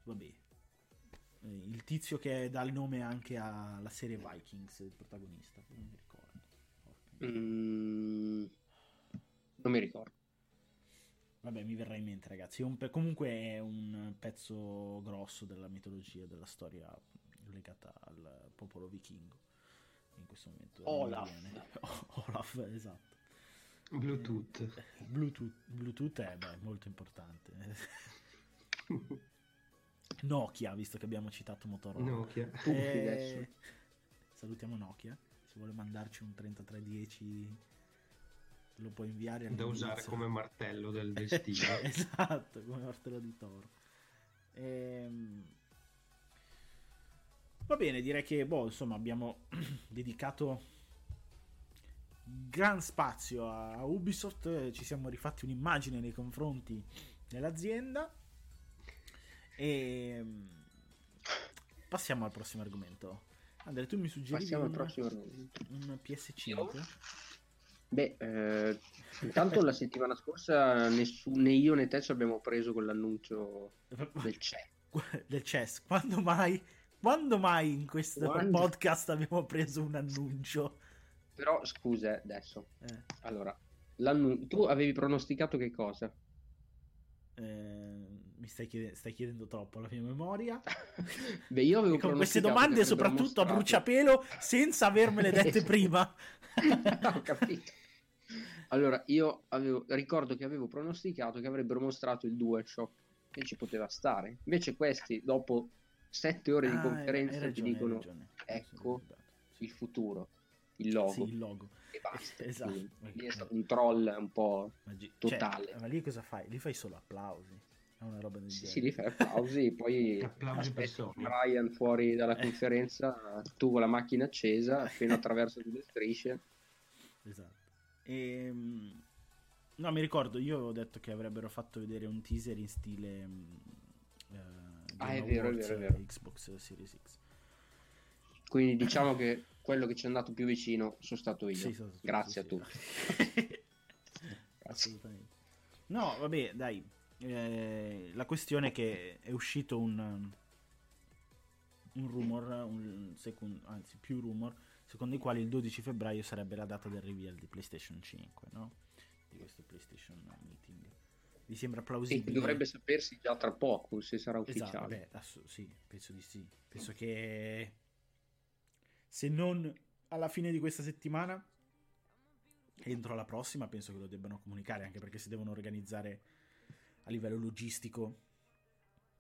[0.04, 5.86] vabbè, eh, il tizio che dà il nome anche alla serie Vikings, il protagonista, non
[5.86, 6.42] mi ricordo.
[7.24, 8.44] Mm,
[9.56, 10.12] non mi ricordo.
[11.40, 12.62] Vabbè, mi verrà in mente, ragazzi.
[12.62, 16.90] È pe- comunque è un pezzo grosso della mitologia, della storia
[17.50, 19.36] legata al popolo vichingo.
[20.16, 20.88] In questo momento.
[20.88, 21.30] Olaf.
[22.28, 23.13] Olaf, esatto.
[23.98, 24.82] Bluetooth.
[24.98, 27.52] Bluetooth, Bluetooth è beh, molto importante.
[30.22, 32.04] Nokia, visto che abbiamo citato Motorola.
[32.04, 32.50] Nokia.
[32.64, 33.48] Eh,
[34.34, 35.16] salutiamo Nokia.
[35.46, 37.72] Se vuole mandarci un 3310
[38.78, 41.78] lo può inviare da usare come martello del destino.
[41.82, 43.68] esatto, come martello di Toro.
[44.54, 45.44] Ehm...
[47.66, 49.46] Va bene, direi che boh, insomma, abbiamo
[49.88, 50.72] dedicato
[52.24, 56.82] gran spazio a Ubisoft, ci siamo rifatti un'immagine nei confronti
[57.28, 58.10] dell'azienda
[59.56, 60.48] e ehm,
[61.88, 63.32] passiamo al prossimo argomento.
[63.64, 66.82] Andrea, tu mi suggerivi un, un, PS5?
[67.88, 68.78] Beh, eh,
[69.22, 74.72] intanto la settimana scorsa nessun, né io né te ci abbiamo preso quell'annuncio del CES.
[75.26, 75.82] Del CES.
[75.82, 76.62] Quando mai,
[76.98, 78.58] quando mai in questo quando...
[78.58, 80.78] podcast abbiamo preso un annuncio?
[81.34, 82.68] Però scusa adesso.
[82.80, 83.02] Eh.
[83.22, 83.56] Allora,
[84.48, 86.12] tu avevi pronosticato che cosa?
[87.36, 90.60] Eh, mi stai, chied- stai, chiedendo troppo la mia memoria.
[91.48, 93.50] Beh, io avevo con queste domande, soprattutto mostrato...
[93.50, 96.14] a bruciapelo, senza avermele dette prima.
[97.14, 97.72] Ho capito.
[98.68, 102.92] Allora, io avevo, ricordo che avevo pronosticato che avrebbero mostrato il DualShock
[103.34, 104.38] e ci poteva stare.
[104.44, 105.70] Invece questi, dopo
[106.08, 108.00] sette ore di ah, conferenza, ragione, ti dicono,
[108.44, 109.02] ecco
[109.58, 110.28] il futuro,
[110.76, 111.12] il logo.
[111.12, 111.70] Sì, il logo.
[111.90, 112.44] E basta.
[112.44, 112.72] esatto.
[113.12, 115.66] Lì è stato un troll un po' cioè, totale.
[115.66, 116.48] Cioè, ma lì cosa fai?
[116.48, 117.58] Lì fai solo applausi.
[117.98, 118.72] È una roba del sì, genere.
[118.72, 124.82] Sì, lì fai applausi, poi applausi Brian fuori dalla conferenza, tu con la macchina accesa,
[124.84, 126.40] appena attraverso due strisce.
[127.22, 127.62] Esatto.
[128.02, 129.02] E, ehm,
[129.76, 133.28] no, mi ricordo, io avevo detto che avrebbero fatto vedere un teaser in stile
[134.28, 134.36] uh,
[134.98, 136.04] ah, è vero, è vero, è vero.
[136.06, 137.22] Xbox Series X.
[138.48, 141.56] Quindi diciamo che quello che ci è andato più vicino sono stato io.
[141.56, 142.78] Sì, sono stato Grazie a tutti.
[144.64, 145.34] Assolutamente.
[145.86, 146.86] No, vabbè, dai.
[147.18, 150.30] Eh, la questione è che è uscito un,
[151.92, 154.54] un rumor, un second, anzi più rumor,
[154.84, 158.72] secondo i quali il 12 febbraio sarebbe la data del reveal di PlayStation 5, no?
[159.30, 160.90] Di questo PlayStation Meeting.
[161.46, 162.26] Vi sembra plausibile?
[162.26, 164.96] Sì, dovrebbe sapersi già tra poco se sarà esatto, ufficiale.
[164.96, 166.46] Esatto, beh, ass- sì, penso di sì.
[166.68, 167.72] Penso che
[169.14, 169.72] se non
[170.08, 171.40] alla fine di questa settimana,
[172.82, 176.20] entro la prossima, penso che lo debbano comunicare, anche perché si devono organizzare
[177.04, 178.16] a livello logistico.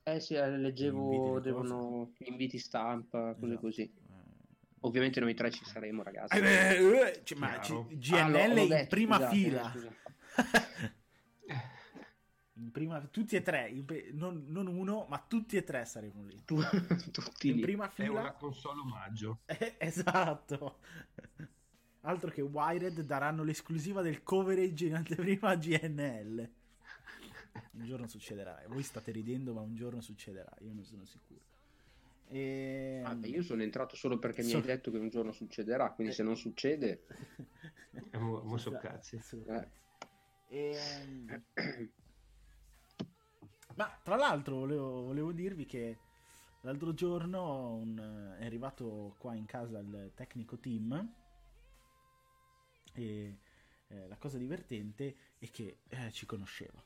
[0.02, 3.60] Eh sì, eh, leggevo, devono inviti stampa, cose esatto.
[3.60, 3.92] così.
[4.80, 6.38] Ovviamente noi tre ci saremo, ragazzi.
[6.38, 9.72] Eh beh, eh, cioè, ma c- GNL ah, no, in prima scusate, fila.
[12.64, 13.70] in prima, tutti e tre,
[14.12, 16.40] non, non, uno, ma tutti e tre saremo lì.
[16.44, 16.56] Tu,
[17.12, 17.60] tutti in lì.
[17.60, 18.06] prima fila.
[18.06, 19.40] È una console omaggio.
[19.46, 20.78] Eh, esatto.
[22.00, 26.50] Altro che Wired daranno l'esclusiva del coverage in anteprima a GNL.
[27.72, 28.62] Un giorno succederà.
[28.68, 30.52] Voi state ridendo, ma un giorno succederà.
[30.60, 31.40] Io non sono sicuro.
[32.28, 33.02] E...
[33.04, 34.56] Ah, io sono entrato solo perché so...
[34.56, 37.04] mi hai detto che un giorno succederà, quindi se non succede...
[38.12, 39.20] mo, mo so cazzi.
[39.46, 39.68] Eh.
[40.48, 41.42] E...
[43.76, 45.98] Ma tra l'altro volevo, volevo, dirvi che
[46.60, 51.14] l'altro giorno un, è arrivato qua in casa il tecnico team
[52.92, 53.38] e
[53.88, 56.82] eh, la cosa divertente è che eh, ci conosceva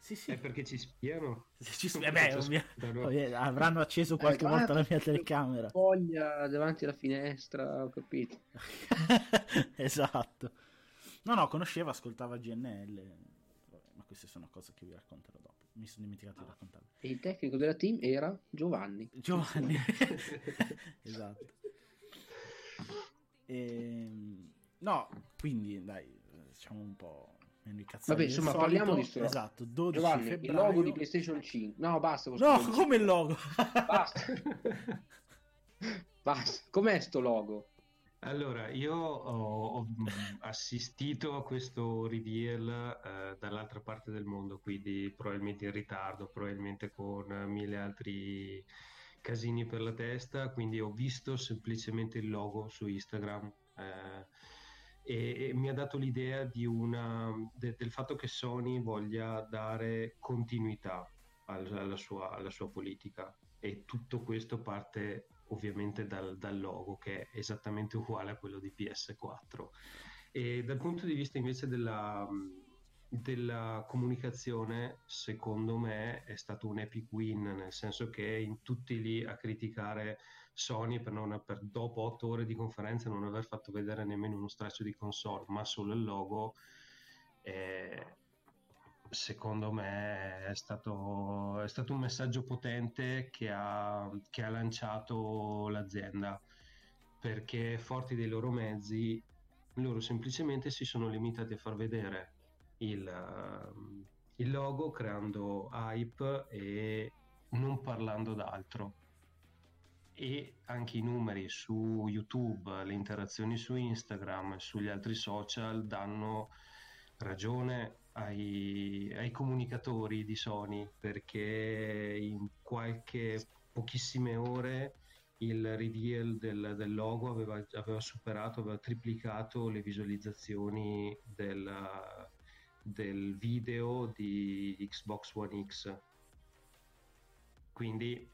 [0.00, 0.32] sì, sì.
[0.32, 1.46] È perché ci spiano?
[1.62, 5.68] Ci spi- beh, ovvia- ovvia- avranno acceso qualche eh, volta la mia telecamera.
[5.68, 8.40] Foglia davanti alla finestra, ho capito.
[9.76, 10.50] esatto.
[11.22, 13.16] No, no, conosceva, ascoltava GNL.
[14.08, 15.66] Queste sono cose che vi racconterò dopo.
[15.72, 16.88] Mi sono dimenticato di raccontarle.
[16.98, 19.08] E il tecnico della team era Giovanni.
[19.12, 19.76] Giovanni.
[21.02, 21.46] esatto.
[23.44, 23.54] E...
[23.54, 26.18] Ehm, no, quindi dai,
[26.48, 27.36] diciamo un po'
[28.06, 28.58] Vabbè, insomma, solito.
[28.58, 29.22] parliamo di sto.
[29.22, 30.58] Esatto, 12 Giovanni, febbraio.
[30.58, 31.86] il logo di PlayStation 5.
[31.86, 32.30] No, basta.
[32.30, 33.36] No, come il logo?
[33.86, 34.20] basta.
[36.22, 36.66] basta.
[36.70, 37.72] Com'è sto logo?
[38.20, 39.86] Allora, io ho, ho
[40.40, 42.68] assistito a questo reveal
[43.04, 48.64] eh, dall'altra parte del mondo, quindi probabilmente in ritardo, probabilmente con mille altri
[49.20, 53.52] casini per la testa, quindi ho visto semplicemente il logo su Instagram.
[53.76, 54.26] Eh,
[55.04, 61.10] e, e mi ha dato l'idea una, de, del fatto che Sony voglia dare continuità
[61.46, 67.28] alla, alla, sua, alla sua politica e tutto questo parte ovviamente dal, dal, logo che
[67.30, 69.68] è esattamente uguale a quello di PS4
[70.30, 72.28] e dal punto di vista invece della,
[73.08, 79.24] della comunicazione secondo me è stato un epic win nel senso che in tutti lì
[79.24, 80.18] a criticare
[80.58, 84.48] Sony per, non, per dopo otto ore di conferenza non aver fatto vedere nemmeno uno
[84.48, 86.54] straccio di console, ma solo il logo,
[87.42, 88.16] eh,
[89.10, 96.40] secondo me è stato, è stato, un messaggio potente che ha, che ha lanciato l'azienda,
[97.20, 99.22] perché forti dei loro mezzi,
[99.74, 102.34] loro semplicemente si sono limitati a far vedere
[102.78, 103.10] il,
[104.36, 107.12] il logo creando hype e
[107.50, 108.94] non parlando d'altro.
[110.12, 116.48] E anche i numeri su YouTube, le interazioni su Instagram e sugli altri social danno
[117.18, 124.94] ragione ai, ai, comunicatori di Sony perché in qualche pochissime ore
[125.38, 131.70] il reveal del, del logo aveva, aveva, superato, aveva triplicato le visualizzazioni del,
[132.82, 135.96] del video di Xbox One X.
[137.72, 138.28] Quindi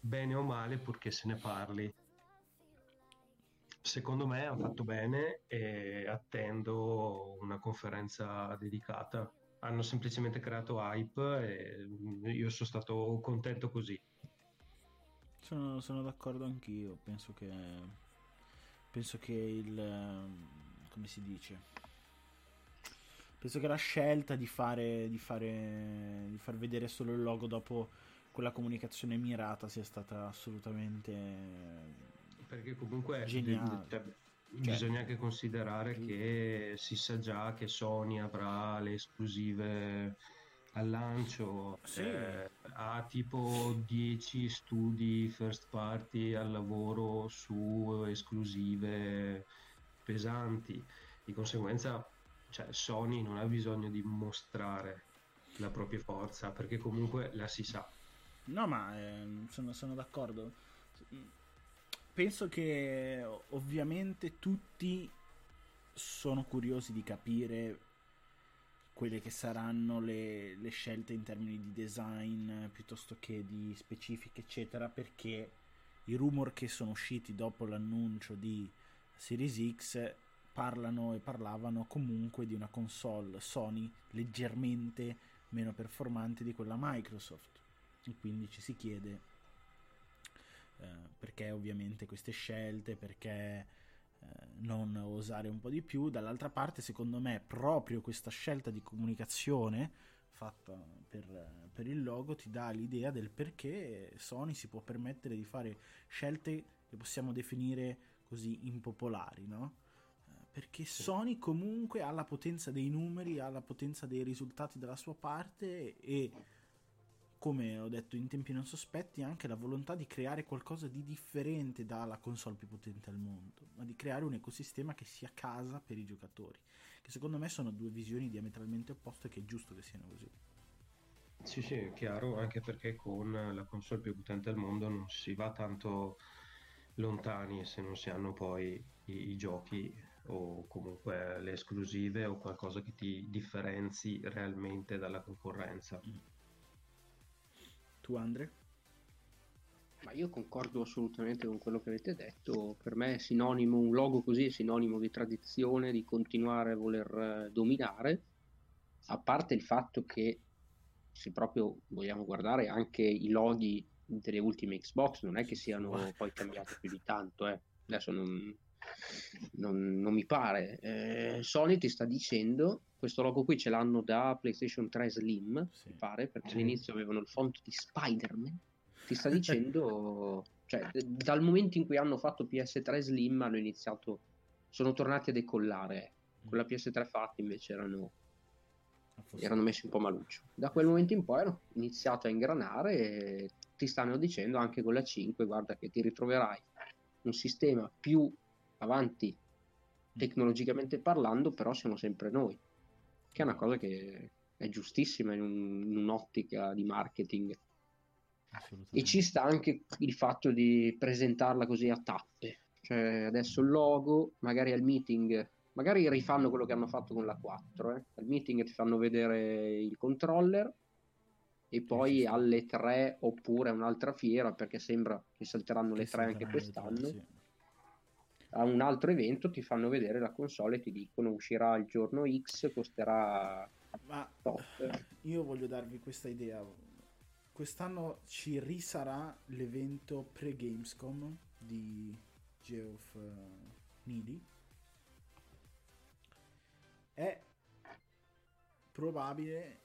[0.00, 1.94] bene o male purché se ne parli.
[3.86, 9.32] Secondo me hanno fatto bene e attendo una conferenza dedicata.
[9.60, 11.86] Hanno semplicemente creato hype
[12.24, 13.98] e io sono stato contento così.
[15.38, 16.98] Sono, sono d'accordo anch'io.
[17.04, 17.48] Penso che,
[18.90, 19.74] penso che il.
[20.90, 21.60] come si dice?
[23.38, 27.90] Penso che la scelta di fare, di fare, di far vedere solo il logo dopo
[28.32, 32.15] quella comunicazione mirata sia stata assolutamente
[32.46, 33.26] perché comunque.
[33.26, 34.02] Cioè,
[34.48, 40.16] bisogna anche considerare che si sa già che Sony avrà le esclusive
[40.72, 42.02] al lancio sì.
[42.02, 49.44] eh, ha tipo 10 studi first party al lavoro su esclusive
[50.04, 50.82] pesanti.
[51.24, 52.06] Di conseguenza
[52.50, 55.04] cioè, Sony non ha bisogno di mostrare
[55.56, 57.86] la propria forza perché comunque la si sa.
[58.44, 60.52] No ma eh, sono, sono d'accordo
[62.16, 65.06] penso che ovviamente tutti
[65.92, 67.78] sono curiosi di capire
[68.94, 74.88] quelle che saranno le, le, scelte in termini di design piuttosto che di specifiche eccetera
[74.88, 75.50] perché
[76.04, 78.66] i rumor che sono usciti dopo l'annuncio di
[79.14, 80.14] Series X
[80.54, 85.18] parlano e parlavano comunque di una console Sony leggermente
[85.50, 87.60] meno performante di quella Microsoft.
[88.04, 89.20] E quindi ci si chiede
[90.78, 90.86] eh,
[91.18, 93.66] perché ovviamente queste scelte, perché
[94.20, 94.26] eh,
[94.58, 96.10] non osare un po' di più.
[96.10, 102.50] Dall'altra parte, secondo me, proprio questa scelta di comunicazione fatta per, per, il logo ti
[102.50, 108.66] dà l'idea del perché Sony si può permettere di fare scelte che possiamo definire così
[108.66, 109.76] impopolari, no?
[110.28, 114.96] Eh, perché Sony comunque ha la potenza dei numeri, ha la potenza dei risultati dalla
[114.96, 116.30] sua parte e
[117.46, 121.84] come ho detto in tempi non sospetti, anche la volontà di creare qualcosa di differente
[121.84, 125.96] dalla console più potente al mondo, ma di creare un ecosistema che sia casa per
[125.96, 126.58] i giocatori,
[127.02, 130.28] che secondo me sono due visioni diametralmente opposte che è giusto che siano così.
[131.42, 135.34] Sì, sì, è chiaro, anche perché con la console più potente al mondo non si
[135.34, 136.16] va tanto
[136.96, 142.82] lontani se non si hanno poi i, i giochi o comunque le esclusive o qualcosa
[142.82, 146.04] che ti differenzi realmente dalla concorrenza.
[146.06, 146.18] Mm.
[148.06, 148.52] Tu Andre?
[150.04, 152.76] Ma io concordo assolutamente con quello che avete detto.
[152.80, 157.46] Per me è sinonimo, un logo così è sinonimo di tradizione, di continuare a voler
[157.46, 158.22] eh, dominare.
[159.06, 160.38] A parte il fatto che,
[161.10, 166.32] se proprio vogliamo guardare anche i loghi delle ultime Xbox, non è che siano poi
[166.32, 167.48] cambiati più di tanto.
[167.48, 167.60] Eh.
[167.86, 168.56] Adesso non,
[169.54, 170.78] non, non, mi pare.
[170.78, 175.88] Eh, Sony ti sta dicendo questo logo qui ce l'hanno da PlayStation 3 Slim, sì.
[175.88, 178.58] mi pare, perché all'inizio avevano il font di Spider-Man.
[179.06, 184.20] Ti sta dicendo, cioè, dal momento in cui hanno fatto PS3 Slim hanno iniziato,
[184.70, 186.12] sono tornati a decollare.
[186.44, 188.10] Con la PS3 fatti invece erano,
[189.14, 190.42] ah, erano messi un po' maluccio.
[190.54, 194.94] Da quel momento in poi hanno iniziato a ingranare e ti stanno dicendo anche con
[194.94, 196.58] la 5, guarda che ti ritroverai
[197.22, 198.32] un sistema più
[198.78, 200.18] avanti mm.
[200.18, 202.56] tecnologicamente parlando, però siamo sempre noi
[203.36, 207.54] che è una cosa che è giustissima in, un, in un'ottica di marketing.
[208.90, 212.60] E ci sta anche il fatto di presentarla così a tappe.
[212.80, 217.36] Cioè, adesso il logo, magari al meeting, magari rifanno quello che hanno fatto con la
[217.36, 217.96] 4.
[217.96, 218.04] Eh.
[218.14, 220.72] Al meeting ti fanno vedere il controller
[221.68, 227.06] e poi alle 3 oppure un'altra fiera perché sembra che salteranno le 3 anche quest'anno.
[227.06, 227.35] Sì
[228.56, 232.24] a un altro evento ti fanno vedere la console e ti dicono uscirà il giorno
[232.26, 233.68] X, costerà
[234.06, 235.04] ma top.
[235.22, 236.64] io voglio darvi questa idea
[237.52, 242.16] quest'anno ci risarà l'evento pre-Gamescom di
[242.60, 243.20] Geoff uh,
[244.04, 244.42] Needy
[247.14, 247.42] è
[248.92, 249.80] probabile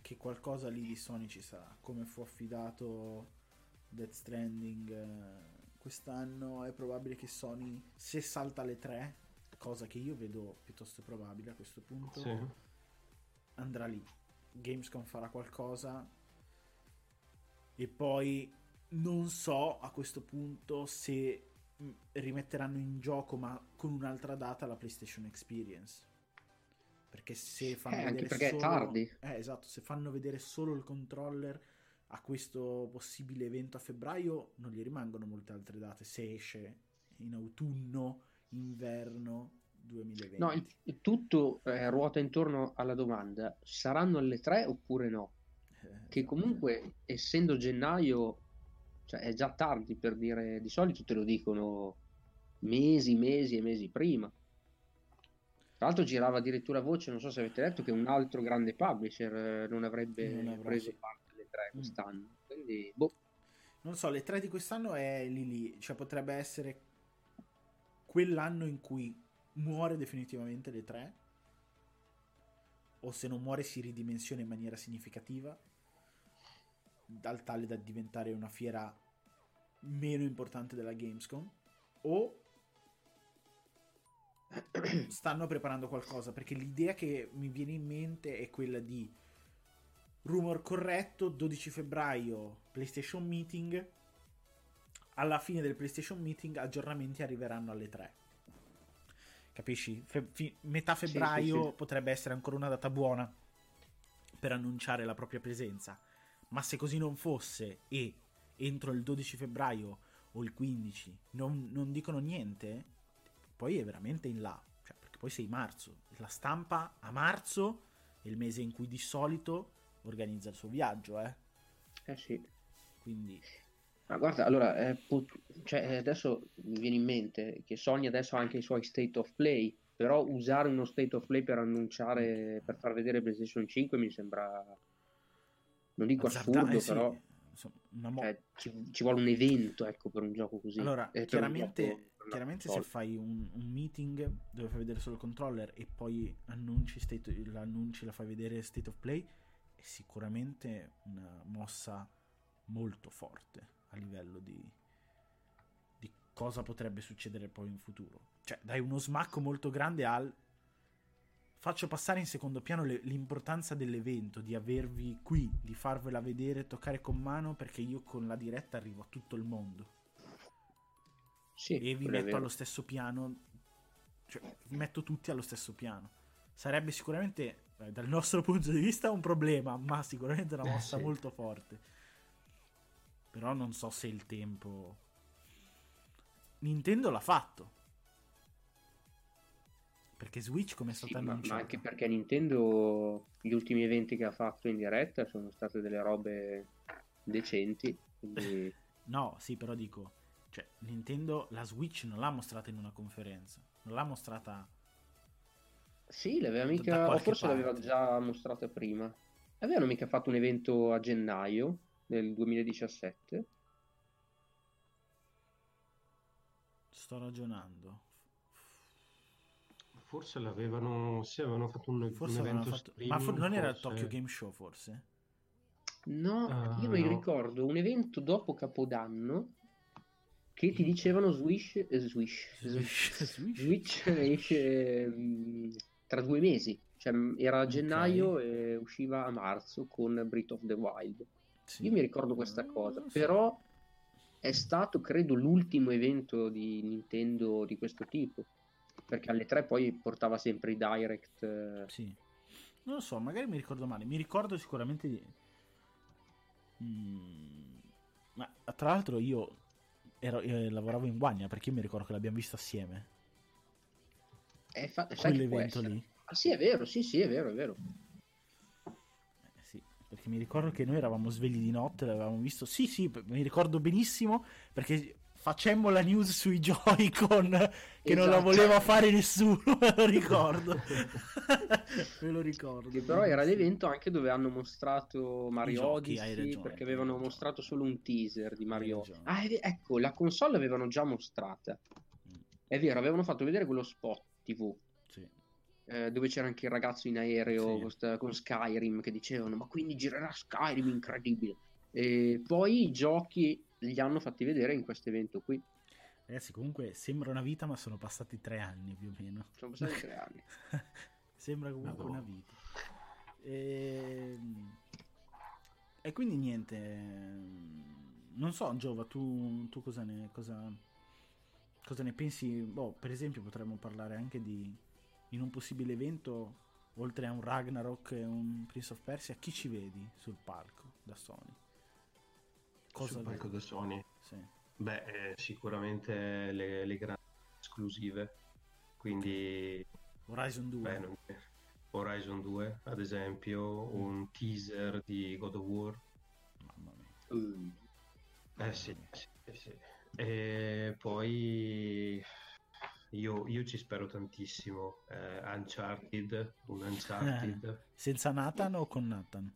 [0.00, 3.30] che qualcosa lì di Sony ci sarà come fu affidato
[3.88, 5.51] Death Stranding uh,
[5.82, 9.16] quest'anno è probabile che Sony, se salta le tre,
[9.58, 12.38] cosa che io vedo piuttosto probabile a questo punto, sì.
[13.54, 14.00] andrà lì.
[14.52, 16.08] Gamescom farà qualcosa
[17.74, 18.54] e poi
[18.90, 21.50] non so a questo punto se
[21.82, 26.04] mm, rimetteranno in gioco ma con un'altra data la PlayStation Experience
[27.08, 28.58] perché se fanno eh, vedere perché solo...
[28.58, 31.60] è tardi eh, esatto se fanno vedere solo il controller
[32.14, 36.76] a questo possibile evento a febbraio non gli rimangono molte altre date se esce
[37.16, 40.38] in autunno, inverno 2020.
[40.38, 45.30] No, il, il tutto eh, ruota intorno alla domanda, saranno alle 3 oppure no?
[45.82, 48.38] Eh, che comunque essendo gennaio,
[49.06, 51.96] cioè è già tardi per dire, di solito te lo dicono
[52.60, 54.30] mesi, mesi e mesi prima.
[55.76, 59.34] Tra l'altro girava addirittura voce, non so se avete letto, che un altro grande publisher
[59.34, 61.21] eh, non avrebbe non preso parte
[61.52, 61.76] tre mm.
[61.76, 62.28] quest'anno.
[62.46, 63.12] Quindi, boh.
[63.82, 66.80] Non so, le tre di quest'anno è lì lì, cioè potrebbe essere
[68.06, 69.14] quell'anno in cui
[69.54, 71.14] muore definitivamente le tre,
[73.00, 75.58] o se non muore si ridimensiona in maniera significativa,
[77.06, 78.96] dal tale da diventare una fiera
[79.80, 81.50] meno importante della Gamescom,
[82.02, 82.42] o
[85.08, 89.10] stanno preparando qualcosa perché l'idea che mi viene in mente è quella di
[90.22, 93.86] rumor corretto 12 febbraio PlayStation Meeting.
[95.14, 98.12] Alla fine del PlayStation Meeting aggiornamenti arriveranno alle 3
[99.52, 100.02] capisci?
[100.06, 101.74] Fe- fi- metà febbraio sì, sì, sì.
[101.74, 103.30] potrebbe essere ancora una data buona
[104.38, 105.98] per annunciare la propria presenza.
[106.48, 108.14] Ma se così non fosse e
[108.56, 109.98] entro il 12 febbraio
[110.32, 112.84] o il 15 non, non dicono niente
[113.56, 117.84] poi è veramente in là, cioè, perché poi sei marzo, la stampa a marzo
[118.22, 119.70] è il mese in cui di solito
[120.02, 121.34] organizza il suo viaggio, eh?
[122.04, 122.40] Eh sì.
[123.00, 123.40] Quindi...
[124.06, 128.40] Ma guarda, allora, eh, pot- cioè, adesso mi viene in mente che Sony adesso ha
[128.40, 132.76] anche i suoi state of play, però usare uno state of play per annunciare, per
[132.78, 134.62] far vedere PlayStation 5 mi sembra,
[135.94, 136.88] non dico Azzarda- assurdo, eh, sì.
[136.88, 137.16] però
[138.10, 140.80] mo- cioè, ci, ci, vuole un evento ecco, per un gioco così.
[140.80, 145.72] Allora, eh, chiaramente chiaramente se fai un, un, meeting dove fai vedere solo il controller
[145.74, 149.26] e poi annunci, state, l'annunci, la fai vedere state of play,
[149.82, 152.08] sicuramente una mossa
[152.66, 154.70] molto forte a livello di,
[155.98, 158.30] di cosa potrebbe succedere poi in futuro.
[158.44, 160.34] Cioè, dai uno smacco molto grande al
[161.62, 167.00] faccio passare in secondo piano le, l'importanza dell'evento, di avervi qui, di farvela vedere, toccare
[167.00, 170.00] con mano, perché io con la diretta arrivo a tutto il mondo.
[171.54, 173.36] Sì, e vi metto allo stesso piano,
[174.26, 176.10] cioè vi metto tutti allo stesso piano.
[176.52, 180.98] Sarebbe sicuramente, dal nostro punto di vista, un problema, ma sicuramente una eh, mossa eh,
[180.98, 181.04] sì.
[181.04, 181.78] molto forte.
[183.30, 184.96] Però non so se il tempo...
[186.60, 187.70] Nintendo l'ha fatto.
[190.16, 191.54] Perché Switch come è stata sì, annunciata?
[191.54, 196.00] Ma, anche perché Nintendo gli ultimi eventi che ha fatto in diretta sono state delle
[196.00, 196.66] robe
[197.24, 197.96] decenti.
[198.20, 198.72] Quindi...
[199.06, 200.20] no, sì, però dico
[200.52, 204.68] cioè, Nintendo la Switch non l'ha mostrata in una conferenza, non l'ha mostrata.
[206.12, 207.08] Sì, l'aveva mica.
[207.10, 207.62] O forse parte.
[207.62, 209.12] l'aveva già mostrata prima.
[209.60, 213.46] Avevano mica fatto un evento a gennaio del 2017.
[216.90, 218.00] Sto ragionando.
[220.04, 221.22] Forse l'avevano.
[221.22, 222.92] Sì, avevano fatto un, forse un evento fatto...
[223.06, 223.38] Ma for...
[223.38, 225.02] non era il Tokyo Game Show, forse?
[226.04, 227.08] No, uh, io mi no.
[227.08, 229.54] ricordo un evento dopo Capodanno
[230.52, 235.70] che ti dicevano Swish, eh, Swish, Swish, Switch esce mm,
[236.12, 238.50] tra due mesi, cioè era a gennaio okay.
[238.50, 241.24] e usciva a marzo con Breath of the Wild.
[241.64, 241.84] Sì.
[241.84, 243.08] Io mi ricordo questa cosa, so.
[243.10, 243.58] però
[244.38, 248.44] è stato credo l'ultimo evento di Nintendo di questo tipo,
[249.06, 251.42] perché alle tre poi portava sempre i direct.
[251.44, 251.84] Eh.
[251.88, 252.14] Sì.
[252.82, 255.22] Non lo so, magari mi ricordo male, mi ricordo sicuramente di...
[256.82, 257.78] Mm.
[258.34, 259.56] Ma tra l'altro io
[260.18, 263.06] ero, eh, lavoravo in Guagna perché io mi ricordo che l'abbiamo visto assieme.
[264.74, 266.02] Eh, fa- Quell'evento lì.
[266.24, 267.76] Ah, sì, è vero, sì, sì, è vero, è vero.
[268.86, 272.64] Eh, sì, perché mi ricordo che noi eravamo svegli di notte, l'avevamo visto.
[272.64, 278.14] Sì, sì, mi ricordo benissimo perché facemmo la news sui Joy-Con che esatto.
[278.14, 278.42] non la esatto.
[278.42, 280.80] voleva fare nessuno, me lo ricordo.
[282.22, 282.88] me lo ricordo.
[282.88, 287.60] Che però era l'evento anche dove hanno mostrato Mario giochi, Odyssey ragione, perché avevano mostrato
[287.60, 289.02] solo un teaser di Mario.
[289.24, 291.78] Ah, ecco, la console l'avevano già mostrata.
[292.28, 292.40] Mm.
[292.66, 294.74] È vero, avevano fatto vedere quello spot TV.
[295.06, 295.26] Sì.
[295.86, 297.98] Eh, dove c'era anche il ragazzo in aereo sì.
[297.98, 301.56] con, con Skyrim che dicevano ma quindi girerà Skyrim incredibile
[301.90, 305.60] e poi i giochi li hanno fatti vedere in questo evento qui.
[306.24, 309.46] Ragazzi, comunque sembra una vita, ma sono passati tre anni più o meno.
[309.56, 310.42] Sono passati tre anni.
[311.36, 312.54] sembra comunque una vita.
[313.42, 314.38] E...
[316.00, 316.12] E...
[316.12, 316.78] quindi niente.
[318.34, 320.72] Non so, Giova, tu, tu cosa, ne, cosa,
[321.84, 322.62] cosa ne pensi?
[322.62, 324.74] Boh, per esempio, potremmo parlare anche di
[325.30, 326.54] in un possibile evento,
[326.94, 331.14] oltre a un Ragnarok e un Prince of Persia, chi ci vedi sul palco da
[331.14, 331.54] Sony?
[332.92, 334.04] Cosa sul palco da Sony?
[334.20, 334.36] Sì.
[334.76, 337.20] Beh, eh, sicuramente le, le, grandi
[337.60, 338.34] esclusive,
[338.98, 339.84] quindi...
[340.26, 340.80] Horizon 2.
[340.80, 341.16] Beh, non...
[341.90, 344.00] Horizon 2, ad esempio, mm.
[344.00, 346.00] un teaser di God of War.
[346.64, 347.40] Mamma mia.
[347.40, 347.70] Mm.
[348.58, 349.76] Eh sì, sì, sì.
[350.16, 352.22] E poi
[353.10, 355.04] io, io, ci spero tantissimo.
[355.08, 357.64] Eh, Uncharted, un Uncharted.
[357.64, 359.54] Eh, senza Nathan o con Nathan?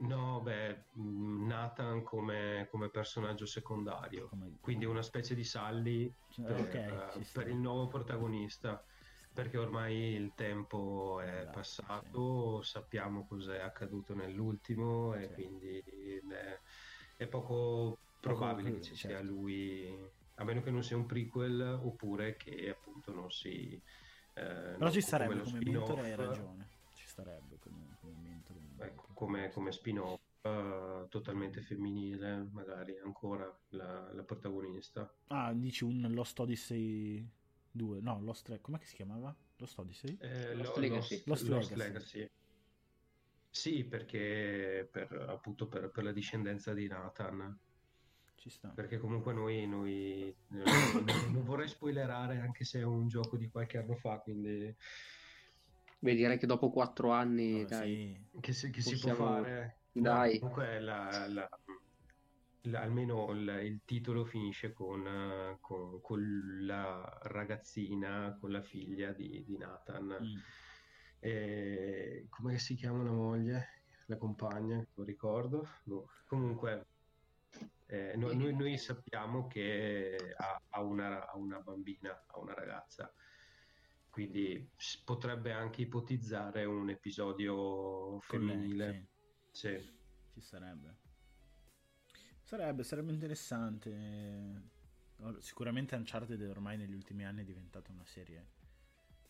[0.00, 4.56] No, beh, mm, Nathan come, come personaggio secondario, come...
[4.60, 8.80] quindi una specie di Sally per, okay, uh, per il nuovo protagonista,
[9.32, 12.70] perché ormai il tempo è esatto, passato, sì.
[12.70, 15.82] sappiamo cos'è accaduto nell'ultimo e quindi
[16.22, 16.60] beh,
[17.16, 17.98] è poco
[18.34, 19.26] probabile che ci sia certo.
[19.26, 23.80] lui, a meno che non sia un prequel oppure che appunto non si...
[24.34, 29.08] Eh, Però ci sarebbe come, come mentore, hai ragione, ci starebbe come, come mentore ecco,
[29.14, 35.12] come, come spin-off uh, totalmente femminile, magari ancora la, la, protagonista.
[35.28, 37.28] Ah, dici un Lost Odyssey
[37.70, 39.34] 2, no, Lost 3, com'è che si chiamava?
[39.56, 40.16] Lost Odyssey?
[40.20, 41.22] Eh, Lost, Lost, Legacy.
[41.26, 42.18] Lost, Lost Legacy.
[42.18, 42.30] Legacy.
[43.50, 47.58] Sì, perché per, appunto per, per, la discendenza di Nathan.
[48.38, 48.68] Ci sta.
[48.68, 50.64] Perché comunque noi, noi non,
[51.32, 54.74] non vorrei spoilerare anche se è un gioco di qualche anno fa, quindi
[56.00, 58.40] Beh, direi che dopo quattro anni, oh, dai, sì.
[58.40, 59.78] che, si, che si, può fare.
[59.90, 60.34] Dai.
[60.34, 61.48] No, comunque la, la,
[62.62, 69.56] la, almeno il titolo finisce con, con, con, la ragazzina, con la figlia di, di
[69.58, 70.16] Nathan.
[70.22, 70.36] Mm.
[71.18, 73.66] E, come si chiama la moglie?
[74.06, 75.68] La compagna, lo ricordo.
[75.84, 76.08] No.
[76.26, 76.86] Comunque,
[77.88, 83.12] eh, noi, noi, noi, sappiamo che ha, ha, una, ha una bambina, ha una ragazza
[84.18, 84.68] quindi
[85.04, 89.06] potrebbe anche ipotizzare un episodio femminile.
[89.52, 89.78] Sì.
[89.78, 89.96] sì.
[90.32, 90.96] Ci sarebbe.
[92.42, 94.62] Sarebbe, sarebbe interessante.
[95.38, 98.48] Sicuramente Uncharted ormai negli ultimi anni è diventata una serie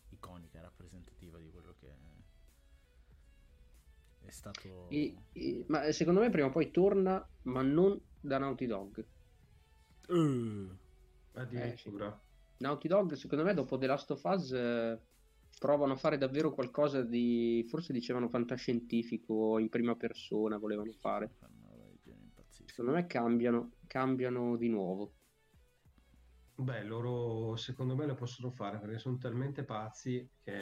[0.08, 1.94] iconica, rappresentativa di quello che
[4.20, 4.88] è stato.
[4.88, 9.04] E, e, ma secondo me prima o poi torna, ma non da Naughty Dog.
[10.08, 10.70] Uh,
[11.32, 12.08] addirittura.
[12.08, 12.62] Eh, sì.
[12.64, 14.98] Naughty Dog, secondo me, dopo The Last of Us eh,
[15.58, 21.30] provano a fare davvero qualcosa di, forse dicevano fantascientifico, in prima persona volevano fare.
[22.64, 25.12] Secondo me cambiano, cambiano di nuovo.
[26.54, 30.60] Beh, loro secondo me lo possono fare perché sono talmente pazzi che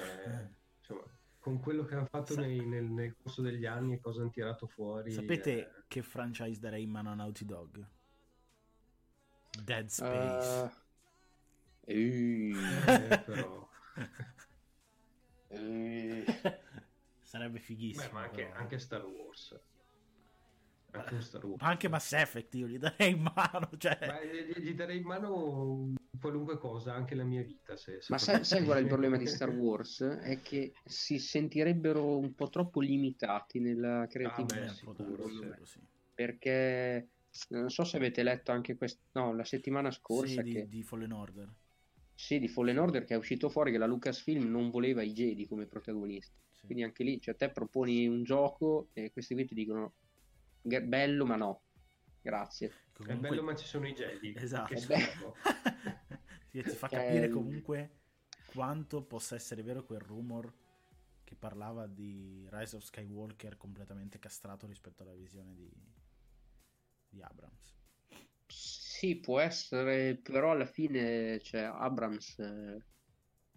[0.78, 1.02] insomma,
[1.46, 4.66] con quello che hanno fatto nei, nel, nel, corso degli anni e cosa hanno tirato
[4.66, 5.12] fuori.
[5.12, 5.84] Sapete eh...
[5.86, 7.86] che franchise darei in mano a Naughty Dog?
[9.62, 10.72] Dead Space.
[11.82, 11.92] Uh...
[11.92, 13.68] Eh, però...
[15.46, 16.24] eh...
[17.22, 18.06] Sarebbe fighissimo.
[18.06, 19.56] Beh, ma anche, anche, Star Wars.
[20.98, 21.62] Anche, Star Wars.
[21.62, 23.68] anche Mass Effect io gli darei in mano.
[23.76, 23.98] Cioè...
[24.06, 27.76] Ma gli, gli, darei in mano qualunque cosa, anche la mia vita.
[27.76, 30.02] Se, se ma sai, sai qual è il problema di Star Wars?
[30.02, 34.56] È che si sentirebbero un po' troppo limitati nella creatività.
[34.56, 35.28] Ah, beh, sicuro,
[35.64, 35.80] sì.
[36.14, 37.08] Perché
[37.50, 40.62] non so se avete letto anche questo, no, la settimana scorsa sì, che...
[40.62, 41.52] di, di Fallen Order
[42.16, 45.46] sì, di Fallen Order che è uscito fuori che la Lucasfilm non voleva i Jedi
[45.46, 46.34] come protagonisti.
[46.50, 46.64] Sì.
[46.64, 49.92] Quindi anche lì, cioè te proponi un gioco e questi qui ti dicono
[50.66, 51.62] bello ma no,
[52.20, 52.72] grazie.
[52.92, 53.28] Comunque...
[53.28, 54.34] È bello ma ci sono i Jedi.
[54.38, 54.76] Esatto.
[54.76, 54.86] sì,
[56.50, 57.90] ti fa capire comunque
[58.52, 60.52] quanto possa essere vero quel rumor
[61.24, 65.70] che parlava di Rise of Skywalker completamente castrato rispetto alla visione di,
[67.08, 67.74] di Abrams.
[68.46, 72.82] Sì, può essere, però alla fine cioè, Abrams eh,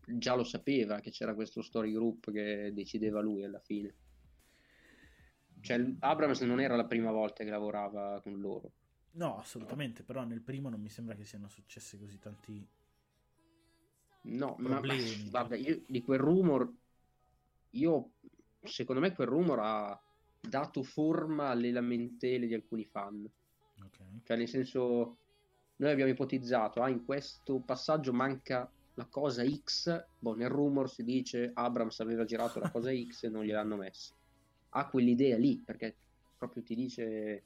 [0.06, 3.96] già lo sapeva che c'era questo story group che decideva lui alla fine.
[5.62, 8.72] Cioè, Abrams non era la prima volta che lavorava con loro.
[9.12, 10.06] No, assolutamente, no.
[10.06, 12.68] però nel primo non mi sembra che siano successi così tanti
[14.22, 15.24] no, problemi.
[15.24, 16.72] Ma, guarda, io, di quel rumor,
[17.72, 18.12] io,
[18.64, 20.02] secondo me quel rumor ha
[20.40, 23.30] dato forma alle lamentele di alcuni fan.
[23.86, 24.22] Okay.
[24.24, 25.18] Cioè, nel senso,
[25.78, 31.04] noi abbiamo ipotizzato, ah, in questo passaggio manca la cosa X, boh, nel rumor si
[31.04, 34.14] dice Abrams aveva girato la cosa X e non gliel'hanno messa.
[34.70, 35.96] Ha quell'idea lì, perché
[36.38, 37.44] proprio ti dice...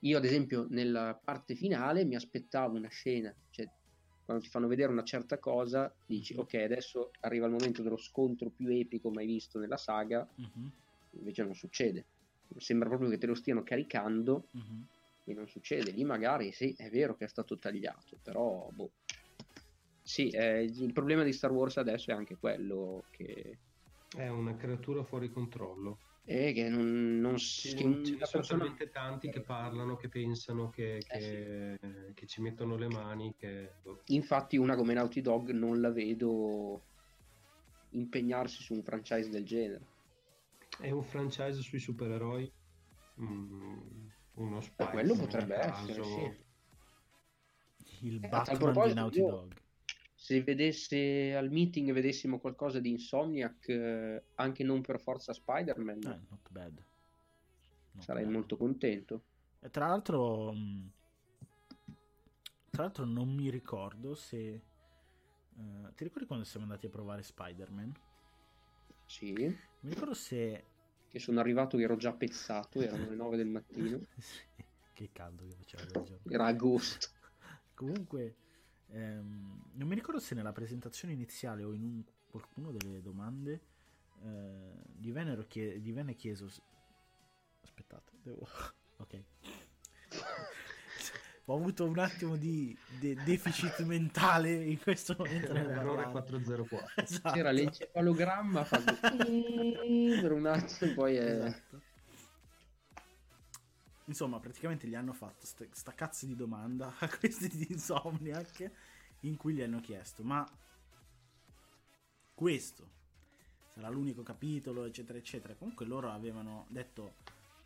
[0.00, 3.68] Io ad esempio nella parte finale mi aspettavo una scena, cioè
[4.24, 6.42] quando ti fanno vedere una certa cosa dici uh-huh.
[6.42, 10.70] ok adesso arriva il momento dello scontro più epico mai visto nella saga, uh-huh.
[11.12, 12.04] invece non succede.
[12.58, 14.84] Sembra proprio che te lo stiano caricando uh-huh
[15.26, 15.90] e non succede.
[15.90, 18.90] Lì magari sì, è vero che è stato tagliato, però boh.
[20.02, 23.58] Sì, eh, il problema di Star Wars adesso è anche quello che...
[24.16, 25.98] È una creatura fuori controllo.
[26.28, 28.58] E che non, non ce, che sono persona...
[28.58, 32.14] talmente tanti che parlano, che pensano, che, eh, che, sì.
[32.14, 33.32] che ci mettono le mani.
[33.38, 33.74] Che...
[33.80, 34.02] Boh.
[34.06, 36.82] Infatti, una come Naughty Dog non la vedo
[37.90, 39.86] impegnarsi su un franchise del genere.
[40.80, 42.52] È un franchise sui supereroi.
[43.20, 44.92] Mm, uno spazio.
[44.92, 46.44] quello potrebbe essere, sì.
[48.00, 49.54] Il eh, Batman di Naughty io, Dog.
[50.18, 56.20] Se vedesse al meeting vedessimo qualcosa di Insomniac, eh, anche non per forza Spider-Man, eh,
[56.30, 56.82] not bad.
[57.92, 58.32] Not sarei bad.
[58.32, 59.22] molto contento.
[59.60, 60.86] E tra l'altro, mm,
[62.70, 64.62] tra l'altro non mi ricordo se...
[65.56, 67.94] Uh, ti ricordi quando siamo andati a provare Spider-Man?
[69.04, 69.32] Sì.
[69.32, 70.64] Mi ricordo se...
[71.08, 74.00] Che sono arrivato, ero già pezzato, erano le 9 del mattino.
[74.18, 74.40] sì,
[74.94, 76.30] che caldo che faceva quel giorno.
[76.32, 77.08] Era agosto.
[77.74, 78.36] Comunque,
[78.96, 83.60] ehm, non mi ricordo se nella presentazione iniziale o in un, qualcuno delle domande
[84.22, 85.12] eh, gli,
[85.48, 86.50] chie- gli venne chiesto...
[87.62, 88.46] Aspettate, devo...
[88.98, 89.22] ok
[91.48, 95.52] ho avuto un attimo di de- deficit mentale in questo momento.
[95.54, 96.86] Errore 404.
[97.02, 97.34] Esatto.
[97.34, 101.44] C'era l'encefalogramma fatto per un attimo, poi è...
[101.46, 101.82] Esatto.
[104.06, 108.70] Insomma, praticamente gli hanno fatto st- sta cazzo di domanda a questi di Insomniac
[109.20, 110.46] in cui gli hanno chiesto, ma
[112.34, 112.94] questo
[113.72, 115.54] sarà l'unico capitolo, eccetera, eccetera.
[115.54, 117.14] Comunque loro avevano detto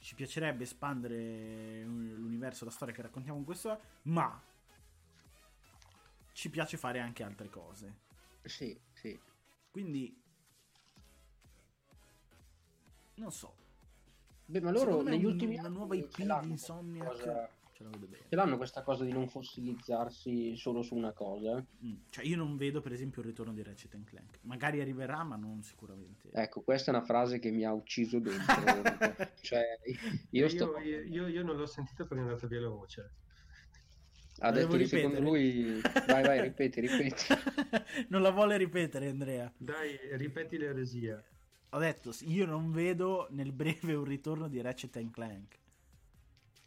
[0.00, 4.40] ci piacerebbe espandere l'universo, la storia che raccontiamo in questo, ma
[6.32, 8.08] ci piace fare anche altre cose.
[8.44, 9.18] Sì, sì.
[9.70, 10.18] Quindi
[13.16, 13.59] non so.
[14.50, 18.56] Beh, ma loro negli ultimi una anni nuova IP di Insomniac cosa ce la l'hanno
[18.56, 21.64] questa cosa di non fossilizzarsi solo su una cosa.
[21.84, 21.94] Mm.
[22.10, 24.38] Cioè, io non vedo, per esempio, il ritorno di Ratchet Clank.
[24.42, 26.28] Magari arriverà, ma non sicuramente.
[26.32, 28.54] Ecco, questa è una frase che mi ha ucciso dentro.
[29.40, 29.78] cioè,
[30.30, 30.78] io, sto...
[30.78, 33.10] io, io, io, non l'ho sentito perché è andata via la voce.
[34.42, 35.80] Ha detto che secondo lui...
[36.06, 37.24] Vai, vai, ripeti, ripeti.
[38.08, 39.52] non la vuole ripetere, Andrea.
[39.56, 41.22] Dai, ripeti l'eresia.
[41.70, 45.58] Ho detto, io non vedo nel breve un ritorno di Ratchet Clank.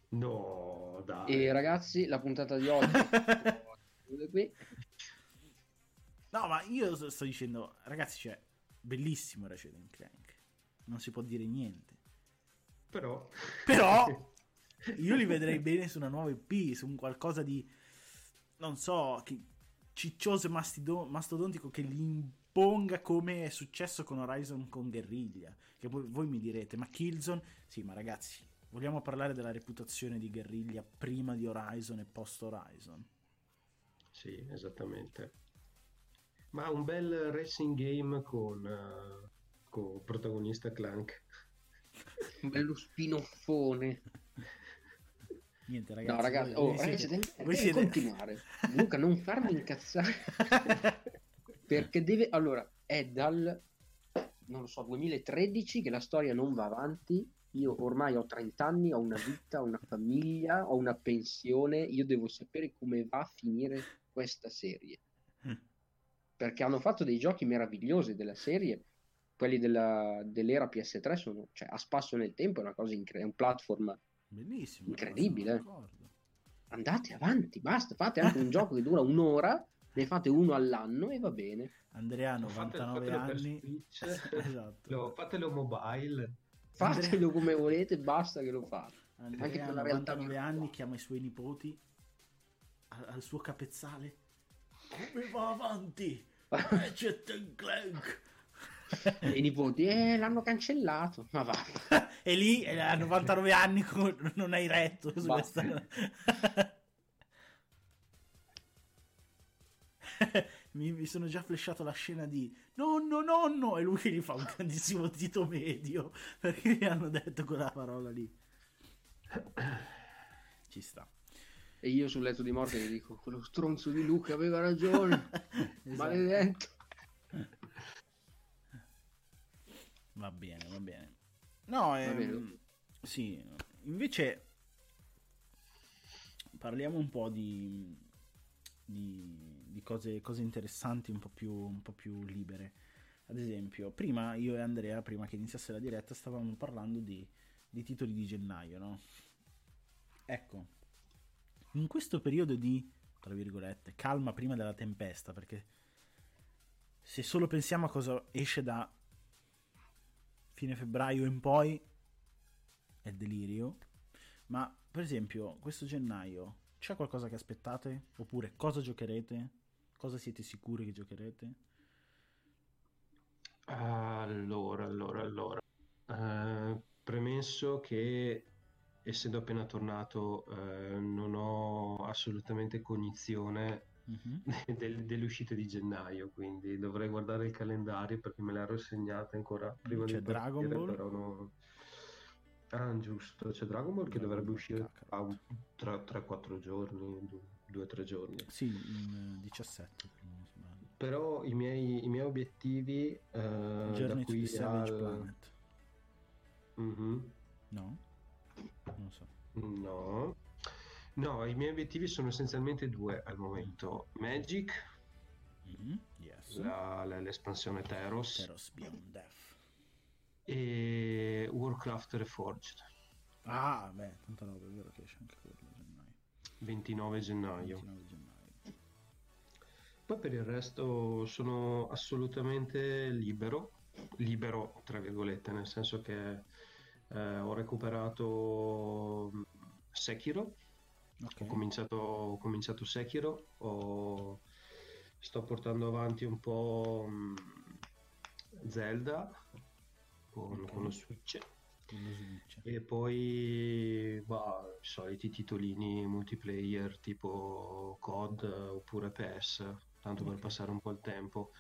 [0.10, 1.44] No, dai.
[1.46, 2.92] E ragazzi, la puntata di oggi
[4.32, 4.52] qui.
[6.30, 8.40] No, ma io sto dicendo, ragazzi, cioè,
[8.80, 10.40] bellissimo Ratchet Clank.
[10.86, 11.98] Non si può dire niente.
[12.90, 13.30] Però...
[13.66, 14.06] Però
[15.00, 17.68] io li vedrei bene su una nuova EP, su un qualcosa di
[18.58, 19.38] non so, che,
[19.92, 22.24] ciccioso e mastido- mastodontico che li
[22.56, 25.56] imponga come è successo con Horizon con Guerriglia.
[25.78, 27.42] Che voi, voi mi direte, ma Killzone?
[27.68, 33.06] Sì, ma ragazzi, Vogliamo parlare della reputazione di Guerriglia prima di Horizon e post Horizon?
[34.10, 35.32] Sì, esattamente.
[36.52, 39.30] Ma un bel racing game con, uh,
[39.70, 41.22] con protagonista Clank.
[42.42, 44.02] Un bello spinoffone.
[45.68, 46.16] Niente, ragazzi.
[46.16, 47.80] No, ragazzi, oh, ragazzi siete, deve siete...
[47.80, 48.42] continuare.
[48.76, 50.14] Luca, non farmi incazzare.
[51.66, 52.28] Perché deve...
[52.30, 53.62] Allora, è dal,
[54.46, 58.94] non lo so, 2013 che la storia non va avanti io ormai ho 30 anni,
[58.94, 63.32] ho una vita, ho una famiglia, ho una pensione, io devo sapere come va a
[63.36, 65.00] finire questa serie.
[65.48, 65.54] Mm.
[66.36, 68.86] Perché hanno fatto dei giochi meravigliosi della serie,
[69.36, 73.26] quelli della, dell'era PS3 sono cioè, a spasso nel tempo, è una cosa incredibile, è
[73.26, 75.64] un platform Bellissimo, incredibile.
[76.70, 79.64] Andate avanti, basta, fate anche un gioco che dura un'ora,
[79.94, 81.72] ne fate uno all'anno e va bene.
[81.92, 83.86] Andrea, 99 fatelo, anni.
[84.32, 85.14] esatto.
[85.16, 86.36] fatelo mobile.
[86.72, 89.02] Fatelo come volete, basta che lo fate.
[89.18, 91.80] Andrea, Anche per la 99 anni, chiama i suoi nipoti
[92.90, 94.18] al, al suo capezzale.
[95.12, 96.26] Come va avanti?
[96.50, 98.22] Ratchet Clank.
[99.22, 101.28] I nipoti eh, l'hanno cancellato.
[101.32, 101.54] Ma va.
[102.22, 103.86] e lì eh, a 99 anni
[104.36, 105.64] non hai retto su questa...
[110.74, 113.78] mi, mi, sono già flashato la scena di nonno nonno!
[113.78, 118.10] E lui che gli fa un grandissimo dito medio perché gli hanno detto quella parola
[118.10, 118.32] lì.
[120.70, 121.08] Ci sta.
[121.80, 125.30] E io sul letto di morte gli dico quello stronzo di Luca aveva ragione
[125.84, 125.96] esatto.
[125.96, 126.68] maledetto.
[130.14, 131.16] Va bene va bene.
[131.66, 132.58] No ehm, bene.
[133.02, 133.44] sì
[133.84, 134.48] invece
[136.58, 137.94] parliamo un po' di,
[138.86, 142.74] di di cose, cose interessanti un po, più, un po' più libere.
[143.28, 147.28] Ad esempio, prima io e Andrea, prima che iniziasse la diretta, stavamo parlando di,
[147.70, 149.00] di titoli di gennaio, no?
[150.26, 150.68] Ecco,
[151.74, 155.66] in questo periodo di, tra virgolette, calma prima della tempesta, perché
[157.02, 158.90] se solo pensiamo a cosa esce da
[160.54, 161.82] fine febbraio in poi,
[163.02, 163.78] è delirio.
[164.48, 168.10] Ma, per esempio, questo gennaio, c'è qualcosa che aspettate?
[168.18, 169.50] Oppure cosa giocherete?
[170.04, 171.54] Cosa siete sicuri che giocherete?
[173.68, 175.62] Allora, allora, allora.
[176.08, 178.46] Uh, premesso che
[179.02, 184.76] essendo appena tornato uh, non ho assolutamente cognizione mm-hmm.
[184.78, 189.74] del, delle uscite di gennaio, quindi dovrei guardare il calendario perché me l'ero segnata ancora
[189.82, 190.86] prima c'è di partire, Dragon Ball?
[190.86, 191.50] però non...
[192.72, 194.92] Ah, giusto, c'è Dragon Ball che Dragon dovrebbe uscire
[195.78, 198.38] tra 3-4 giorni, 2-3 giorni.
[198.48, 200.10] Sì, in 17.
[200.98, 203.20] Però i miei, i miei obiettivi...
[203.32, 204.96] Uh, Journey da qui to al...
[204.96, 205.52] Planet.
[206.80, 207.20] Mm-hmm.
[207.70, 207.98] No?
[208.86, 209.28] Non so.
[209.54, 210.36] No.
[211.16, 214.08] No, i miei obiettivi sono essenzialmente due al momento.
[214.14, 214.72] Magic,
[215.68, 215.98] mm-hmm.
[216.18, 216.58] yes.
[216.58, 218.38] la, la, l'espansione Teros.
[218.38, 219.58] Teros Beyond Death.
[220.46, 222.80] E Warcraft Reforged.
[223.44, 225.63] Ah, beh, tanta roba, è vero che esce anche quello.
[226.64, 227.76] 29 gennaio.
[227.78, 228.32] 29 gennaio.
[230.06, 233.72] Poi per il resto sono assolutamente libero,
[234.18, 236.44] libero tra virgolette, nel senso che
[237.08, 239.32] eh, ho recuperato
[239.92, 240.56] Sekiro
[241.26, 241.48] Okay.
[241.48, 244.42] Ho, cominciato, ho cominciato Sekiro, ho,
[245.20, 247.34] sto portando avanti un po' um,
[248.68, 249.30] Zelda
[250.30, 250.74] con, okay.
[250.74, 251.38] con, lo Switch.
[252.66, 259.58] E poi bah, i soliti titolini multiplayer tipo COD oppure PS,
[260.02, 260.34] tanto okay.
[260.34, 261.52] per passare un po' il tempo.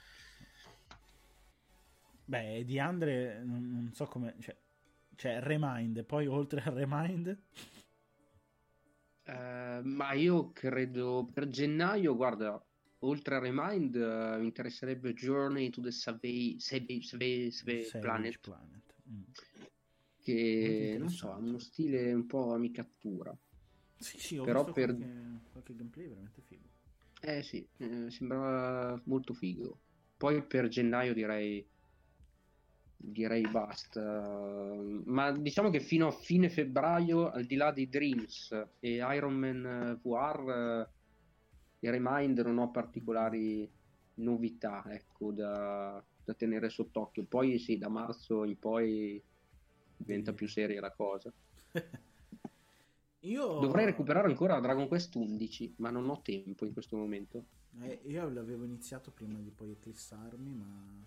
[2.26, 4.36] Beh, di Andre non, non so come...
[4.40, 4.56] Cioè,
[5.16, 7.38] cioè, Remind, poi oltre a Remind...
[9.26, 12.62] Uh, ma io credo per gennaio, guarda,
[13.00, 18.40] oltre a Remind, uh, mi interesserebbe Journey to the Savage, Savage, Savage, Savage Planet.
[18.40, 18.94] Planet.
[19.10, 19.22] Mm.
[20.24, 23.38] Che non so, ha uno stile un po' mi cattura.
[23.98, 24.96] Sì, sì, ho Però per...
[24.96, 26.64] qualche, qualche gameplay veramente figo.
[27.22, 29.78] Eh sì, eh, sembrava molto figo.
[30.18, 31.66] Poi per gennaio direi
[33.04, 34.74] direi basta.
[35.06, 40.00] Ma diciamo che fino a fine febbraio, al di là di Dreams e Iron Man
[40.02, 40.88] VR,
[41.80, 43.70] e Remind non ho particolari
[44.16, 47.26] novità ecco, da, da tenere sott'occhio.
[47.26, 49.22] Poi sì, da marzo in poi
[49.98, 51.32] diventa più seria la cosa.
[53.24, 53.60] Io...
[53.60, 57.46] Dovrei recuperare ancora Dragon Quest 11, ma non ho tempo in questo momento.
[57.80, 61.06] Eh, io l'avevo iniziato prima di poi eclissarmi, ma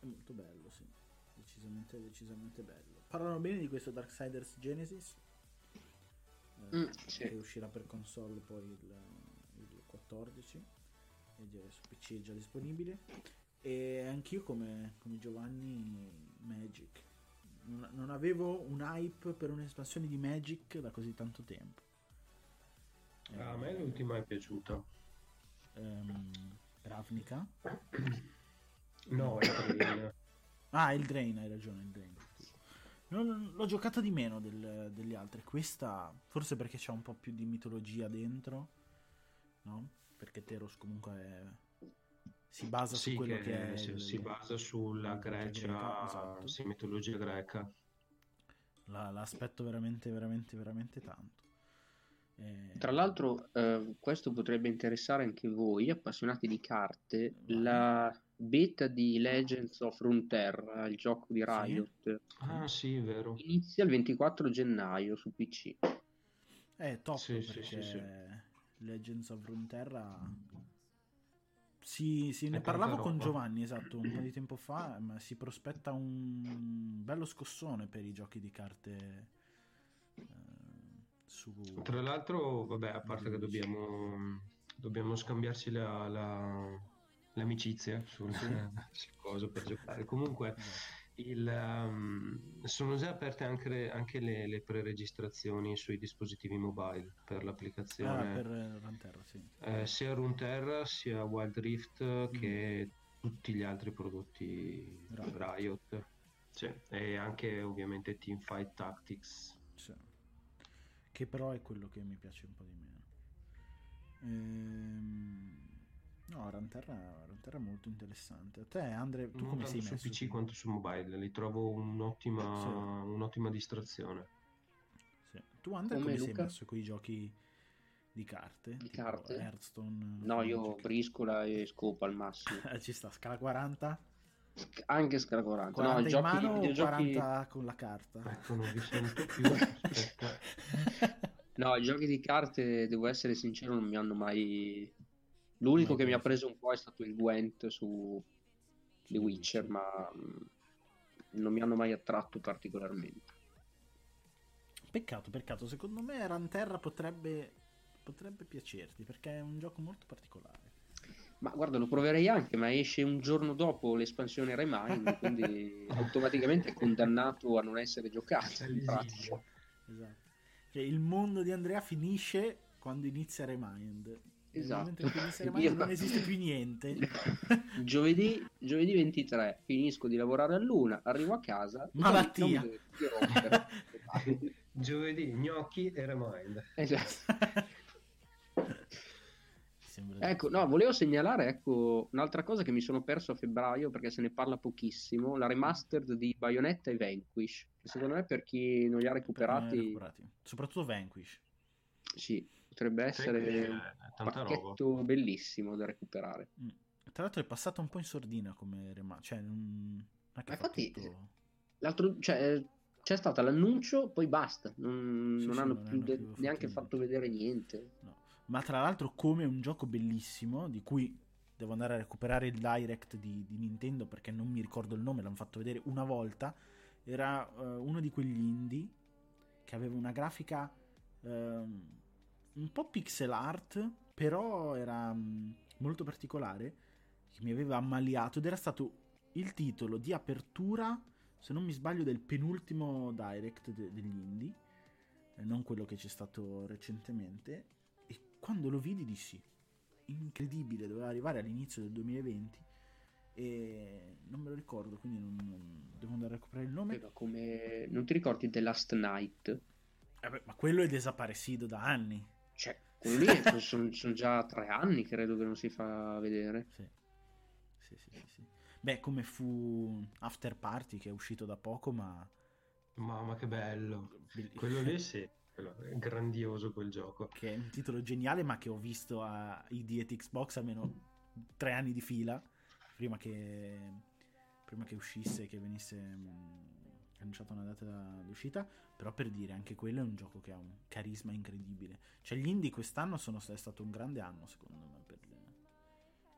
[0.00, 0.84] è molto bello, sì.
[1.34, 3.02] Decisamente, decisamente bello.
[3.06, 5.16] Parlano bene di questo Darksiders Genesis.
[5.72, 7.28] Eh, mm, sì.
[7.28, 8.94] Che uscirà per console poi il,
[9.58, 10.64] il 14.
[11.36, 13.00] E su PC è già disponibile.
[13.60, 17.07] E anch'io come, come Giovanni Magic.
[17.68, 21.82] Non, avevo un hype per un'espansione di Magic da così tanto tempo.
[23.30, 24.82] Eh, a me l'ultima è piaciuta.
[25.74, 26.30] Um,
[26.82, 27.46] Ravnica.
[29.08, 30.12] No, è il Drain.
[30.70, 32.14] ah, il Drain, hai ragione, il Drain.
[33.08, 35.42] Non, l'ho giocata di meno del, degli altri.
[35.42, 38.68] Questa, forse perché c'è un po' più di mitologia dentro,
[39.62, 39.88] no?
[40.16, 41.86] Perché Teros comunque è,
[42.48, 43.76] si basa sì, su quello che, che è.
[43.76, 46.46] Si, il, si basa sulla Grecia, greca, esatto.
[46.46, 47.70] sì, mitologia greca.
[48.86, 51.42] La, l'aspetto veramente, veramente, veramente tanto.
[52.36, 52.78] Eh...
[52.78, 57.34] Tra l'altro, eh, questo potrebbe interessare anche voi, appassionati di carte.
[57.46, 61.90] La beta di Legends of Runeterra, il gioco di Riot.
[62.02, 62.16] Sì?
[62.38, 63.34] Ah, sì, vero.
[63.38, 65.76] Inizia il 24 gennaio su PC.
[66.76, 68.00] Eh, top sì, perché sì, sì,
[68.78, 70.16] Legends of Runeterra
[71.88, 75.90] sì, sì, ne parlavo con Giovanni, esatto, un po' di tempo fa, ma si prospetta
[75.90, 79.26] un bello scossone per i giochi di carte
[80.12, 80.26] eh,
[81.24, 81.50] su...
[81.82, 84.38] Tra l'altro, vabbè, a parte che dobbiamo,
[84.76, 86.78] dobbiamo scambiarci la, la
[87.32, 88.34] l'amicizia sul,
[88.92, 90.04] sul coso per giocare.
[90.04, 90.56] Comunque
[91.18, 98.30] il, um, sono già aperte anche, anche le, le pre-registrazioni sui dispositivi mobile per l'applicazione.
[98.30, 99.40] Ah, per Runeterra, sì.
[99.60, 102.32] Eh, sia Runeterra sia Wild Rift mm.
[102.32, 102.90] che
[103.20, 105.36] tutti gli altri prodotti Riot.
[105.36, 106.06] Riot.
[106.50, 106.72] Sì.
[106.88, 109.56] E anche ovviamente Teamfight Tactics.
[109.74, 109.94] Sì.
[111.10, 112.96] Che però è quello che mi piace un po' di meno.
[114.22, 115.67] Ehm
[116.28, 116.94] No, Ranterra,
[117.26, 118.60] Ranterra è molto interessante.
[118.60, 119.96] A te, Andre, tu non come sei messo?
[119.96, 122.66] su PC quanto su mobile, li trovo un'ottima, sì.
[122.66, 124.26] un'ottima distrazione.
[125.30, 125.42] Sì.
[125.60, 127.32] Tu, Andre, come, come sei messo con i giochi
[128.12, 128.76] di carte?
[128.76, 129.36] Di carte?
[129.36, 130.18] Hearthstone.
[130.20, 130.82] No, io Magic.
[130.82, 132.60] briscola e scopo al massimo.
[132.78, 133.98] Ci sta, scala 40?
[134.86, 135.72] Anche scala 40.
[135.72, 137.12] 40 no, giochi, mano giochi...
[137.12, 138.30] 40 con la carta?
[138.30, 139.44] Ecco, non vi sento più.
[141.56, 144.92] no, i giochi di carte, devo essere sincero, non mi hanno mai
[145.58, 148.22] L'unico che mi ha preso un po' è stato il Gwent su
[149.08, 149.82] The Witcher, ma
[150.16, 150.36] mm,
[151.32, 153.36] non mi hanno mai attratto particolarmente.
[154.90, 155.66] Peccato, peccato.
[155.66, 157.52] Secondo me Ranterra potrebbe,
[158.02, 160.76] potrebbe piacerti perché è un gioco molto particolare.
[161.40, 166.72] Ma guarda, lo proverei anche, ma esce un giorno dopo l'espansione Remind, quindi automaticamente è
[166.72, 169.40] condannato a non essere giocato in pratica.
[169.88, 170.26] Esatto.
[170.70, 174.20] Cioè, il mondo di Andrea finisce quando inizia Remind.
[174.52, 175.08] Esatto.
[175.38, 175.74] Remind Io...
[175.74, 176.96] non esiste più niente.
[177.84, 181.88] giovedì, giovedì 23 finisco di lavorare a luna, arrivo a casa.
[181.94, 182.66] Malattia.
[184.72, 186.62] giovedì, gnocchi e Remind.
[186.74, 187.66] Esatto.
[190.20, 194.20] Ecco, no, volevo segnalare ecco, un'altra cosa che mi sono perso a febbraio perché se
[194.20, 199.00] ne parla pochissimo, la remastered di Bayonetta e Vanquish, che secondo me per chi non
[199.00, 199.76] li ha recuperati...
[199.76, 200.30] recuperati.
[200.42, 201.40] Soprattutto Vanquish.
[202.14, 205.02] Sì, potrebbe essere un pacchetto roba.
[205.02, 206.50] bellissimo da recuperare.
[206.60, 206.68] Mm.
[207.12, 210.06] Tra l'altro è passato un po' in sordina come remastered, cioè non...
[210.34, 211.28] Infatti, tutto...
[211.78, 212.62] l'altro, cioè,
[213.02, 216.68] c'è stato l'annuncio, poi basta, non, sì, non sì, hanno non più, de- più neanche
[216.68, 217.90] fatto vedere niente.
[218.00, 218.16] No
[218.48, 221.14] ma tra l'altro come un gioco bellissimo di cui
[221.54, 225.20] devo andare a recuperare il direct di, di Nintendo perché non mi ricordo il nome,
[225.22, 226.54] l'hanno fatto vedere una volta,
[227.04, 228.88] era uh, uno di quegli indie
[229.64, 230.72] che aveva una grafica
[231.20, 231.97] uh,
[232.58, 236.76] un po' pixel art, però era um, molto particolare,
[237.32, 241.00] che mi aveva ammaliato ed era stato il titolo di apertura,
[241.38, 244.54] se non mi sbaglio, del penultimo direct de- degli indie,
[245.36, 247.76] eh, non quello che c'è stato recentemente
[248.40, 249.40] quando lo vidi dissi
[250.06, 252.64] incredibile, doveva arrivare all'inizio del 2020
[253.34, 256.98] e non me lo ricordo, quindi non, non devo andare a recuperare il nome.
[257.12, 257.86] Come...
[257.90, 259.60] Non ti ricordi The Last Night?
[260.20, 262.24] Eh beh, ma quello è desaparecido da anni.
[262.58, 263.26] Cioè, quello lì
[263.60, 266.66] sono, sono, già tre anni, credo che non si fa vedere.
[266.74, 266.88] Sì.
[267.78, 268.46] Sì, sì, sì, sì.
[268.80, 272.28] Beh, come fu After Party che è uscito da poco, ma...
[272.94, 274.10] Mamma che bello.
[274.56, 275.28] Quello lì sì
[275.58, 277.28] è grandioso quel gioco.
[277.32, 281.06] Che è un titolo geniale, ma che ho visto a ID e Xbox almeno
[281.56, 282.42] tre anni di fila
[282.96, 283.80] prima che,
[284.64, 285.96] prima che uscisse, che venisse
[287.18, 287.86] mh, annunciata una data
[288.24, 288.66] d'uscita.
[288.96, 291.98] Però per dire, anche quello è un gioco che ha un carisma incredibile.
[292.22, 295.36] Cioè, gli indie quest'anno sono, è stato un grande anno, secondo me, per le,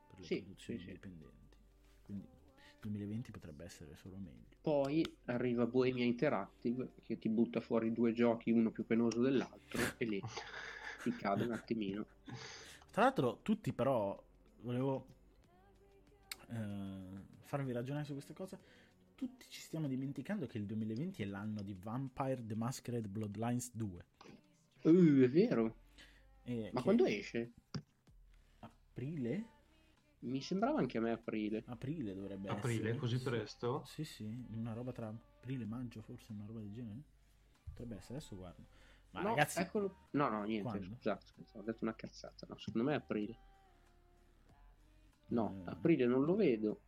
[0.07, 1.57] per le sì, produzioni sì, indipendenti.
[2.03, 2.27] Quindi
[2.81, 4.57] 2020 potrebbe essere solo meglio.
[4.61, 10.05] Poi arriva Bohemia Interactive che ti butta fuori due giochi, uno più penoso dell'altro, e
[10.05, 10.21] lì
[11.01, 12.05] ti cade un attimino.
[12.91, 14.21] Tra l'altro, tutti però
[14.61, 15.05] volevo
[16.49, 18.59] eh, farvi ragionare su queste cose.
[19.21, 24.05] Tutti ci stiamo dimenticando che il 2020 è l'anno di Vampire The Masquerade Bloodlines 2.
[24.81, 25.75] Uh, è vero.
[26.41, 27.51] E Ma quando esce?
[28.61, 29.45] Aprile?
[30.21, 31.61] Mi sembrava anche a me aprile.
[31.67, 32.89] Aprile dovrebbe aprile, essere.
[32.89, 33.83] Aprile, così presto?
[33.85, 37.03] Sì, sì, una roba tra aprile e maggio, forse una roba del genere.
[37.61, 38.65] Potrebbe essere, adesso guardo.
[39.11, 39.59] Ma no, ragazzi...
[39.59, 40.07] Eccolo...
[40.13, 40.95] No, no, niente, Quando?
[40.95, 42.47] scusate, scusate, ho detto una cazzata.
[42.49, 43.37] No, secondo me è aprile.
[45.27, 45.69] No, eh...
[45.69, 46.81] aprile non lo vedo.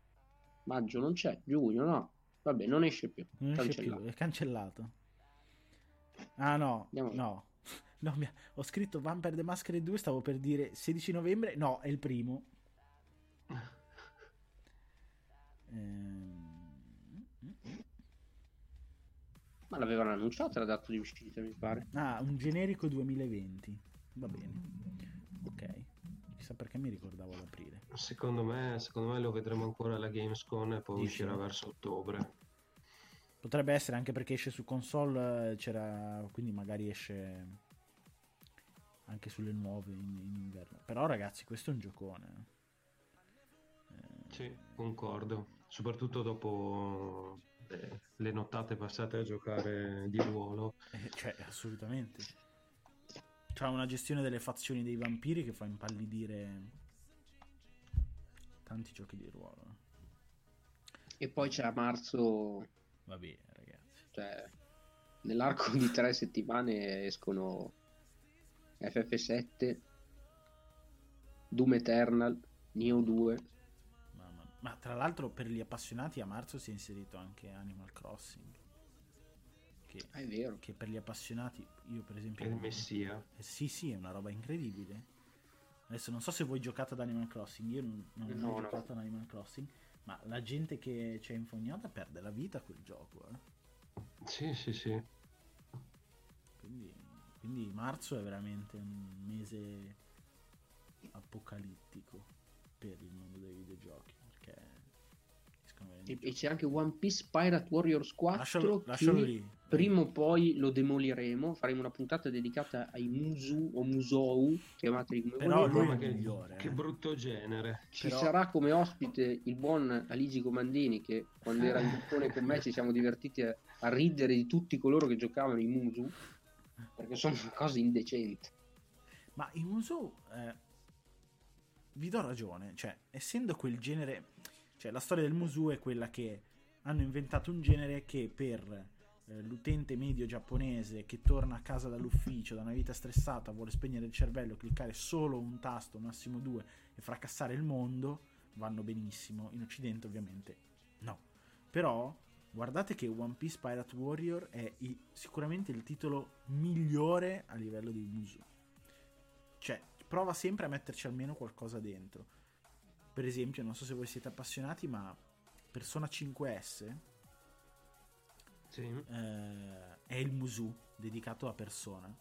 [0.63, 2.12] Maggio non c'è, giugno no.
[2.43, 3.25] Vabbè, non esce più.
[3.39, 4.91] Non esce più, è cancellato.
[6.35, 7.45] Ah no, Andiamo no.
[7.99, 8.33] no ha...
[8.55, 11.55] Ho scritto Vampire the Masquerade 2, stavo per dire 16 novembre.
[11.55, 12.45] No, è il primo.
[15.75, 16.33] Ehm...
[19.69, 21.87] Ma l'avevano annunciato la data di uscita, mi pare.
[21.93, 23.75] Ah, un generico 2020.
[24.13, 24.73] Va bene.
[26.43, 27.79] Chissà perché mi ricordavo l'aprile.
[27.93, 31.05] Secondo me, secondo me lo vedremo ancora alla Gamescom e poi Dici?
[31.05, 32.33] uscirà verso ottobre.
[33.39, 37.47] Potrebbe essere anche perché esce su console, c'era, quindi magari esce
[39.05, 40.79] anche sulle nuove in, in inverno.
[40.85, 42.45] Però ragazzi, questo è un giocone.
[44.27, 50.73] Sì, concordo, soprattutto dopo le, le nottate passate a giocare di ruolo.
[50.91, 52.21] Eh, cioè, assolutamente.
[53.53, 56.61] C'ha una gestione delle fazioni dei vampiri che fa impallidire
[58.63, 59.77] tanti giochi di ruolo.
[61.17, 62.67] E poi c'è a marzo...
[63.05, 64.05] Va bene, ragazzi.
[64.11, 64.49] Cioè,
[65.21, 67.71] nell'arco di tre settimane escono
[68.79, 69.79] FF7,
[71.47, 72.39] Doom Eternal,
[72.73, 73.37] Neo 2,
[74.59, 78.62] ma tra l'altro per gli appassionati a marzo si è inserito anche Animal Crossing.
[80.13, 80.57] Ah, è vero.
[80.59, 82.45] Che per gli appassionati, io per esempio...
[82.45, 83.23] È il messia.
[83.37, 85.11] Eh, sì, sì, è una roba incredibile.
[85.87, 88.93] Adesso non so se voi giocate ad Animal Crossing, io non, non ho no, giocato
[88.93, 88.99] no.
[88.99, 89.67] ad Animal Crossing,
[90.03, 93.27] ma la gente che c'è infognata perde la vita quel gioco.
[93.29, 94.01] Eh.
[94.25, 95.03] Sì, sì, sì.
[96.59, 96.93] Quindi,
[97.39, 99.95] quindi marzo è veramente un mese
[101.11, 102.23] apocalittico
[102.77, 104.21] per il mondo dei videogiochi.
[106.05, 108.37] E, e, c'è anche One Piece Pirate Warriors 4.
[108.37, 108.87] Lascialo, che...
[108.87, 109.49] lascialo lì.
[109.75, 115.37] Prima o poi lo demoliremo, faremo una puntata dedicata ai Musu o Musou, chiamateli come
[115.37, 115.79] Però volete.
[115.79, 116.55] lui è che, il migliore.
[116.57, 116.71] che eh.
[116.71, 117.87] brutto genere.
[117.89, 122.45] Ci però- sarà come ospite il buon Aligi Comandini che quando era in Giappone con
[122.45, 126.07] me ci siamo divertiti a, a ridere di tutti coloro che giocavano i Musu
[126.95, 128.49] perché sono cose indecenti.
[129.33, 130.53] Ma i Musou, eh,
[131.93, 134.25] vi do ragione, cioè, essendo quel genere,
[134.77, 136.43] cioè, la storia del Musou è quella che
[136.83, 138.91] hanno inventato un genere che per
[139.25, 144.05] eh, l'utente medio giapponese che torna a casa dall'ufficio da una vita stressata, vuole spegnere
[144.05, 146.65] il cervello, cliccare solo un tasto, massimo due,
[146.95, 148.21] e fracassare il mondo,
[148.53, 149.49] vanno benissimo.
[149.53, 150.57] In Occidente, ovviamente,
[150.99, 151.19] no.
[151.69, 152.21] Però.
[152.55, 158.05] Guardate che One Piece Pirate Warrior è il- sicuramente il titolo migliore a livello di
[158.05, 158.43] Musou.
[159.57, 162.27] Cioè, prova sempre a metterci almeno qualcosa dentro.
[163.11, 165.17] Per esempio, non so se voi siete appassionati, ma
[165.71, 166.95] Persona 5S
[168.73, 168.81] Sì.
[168.81, 172.11] eh, è il Musu dedicato a Persona.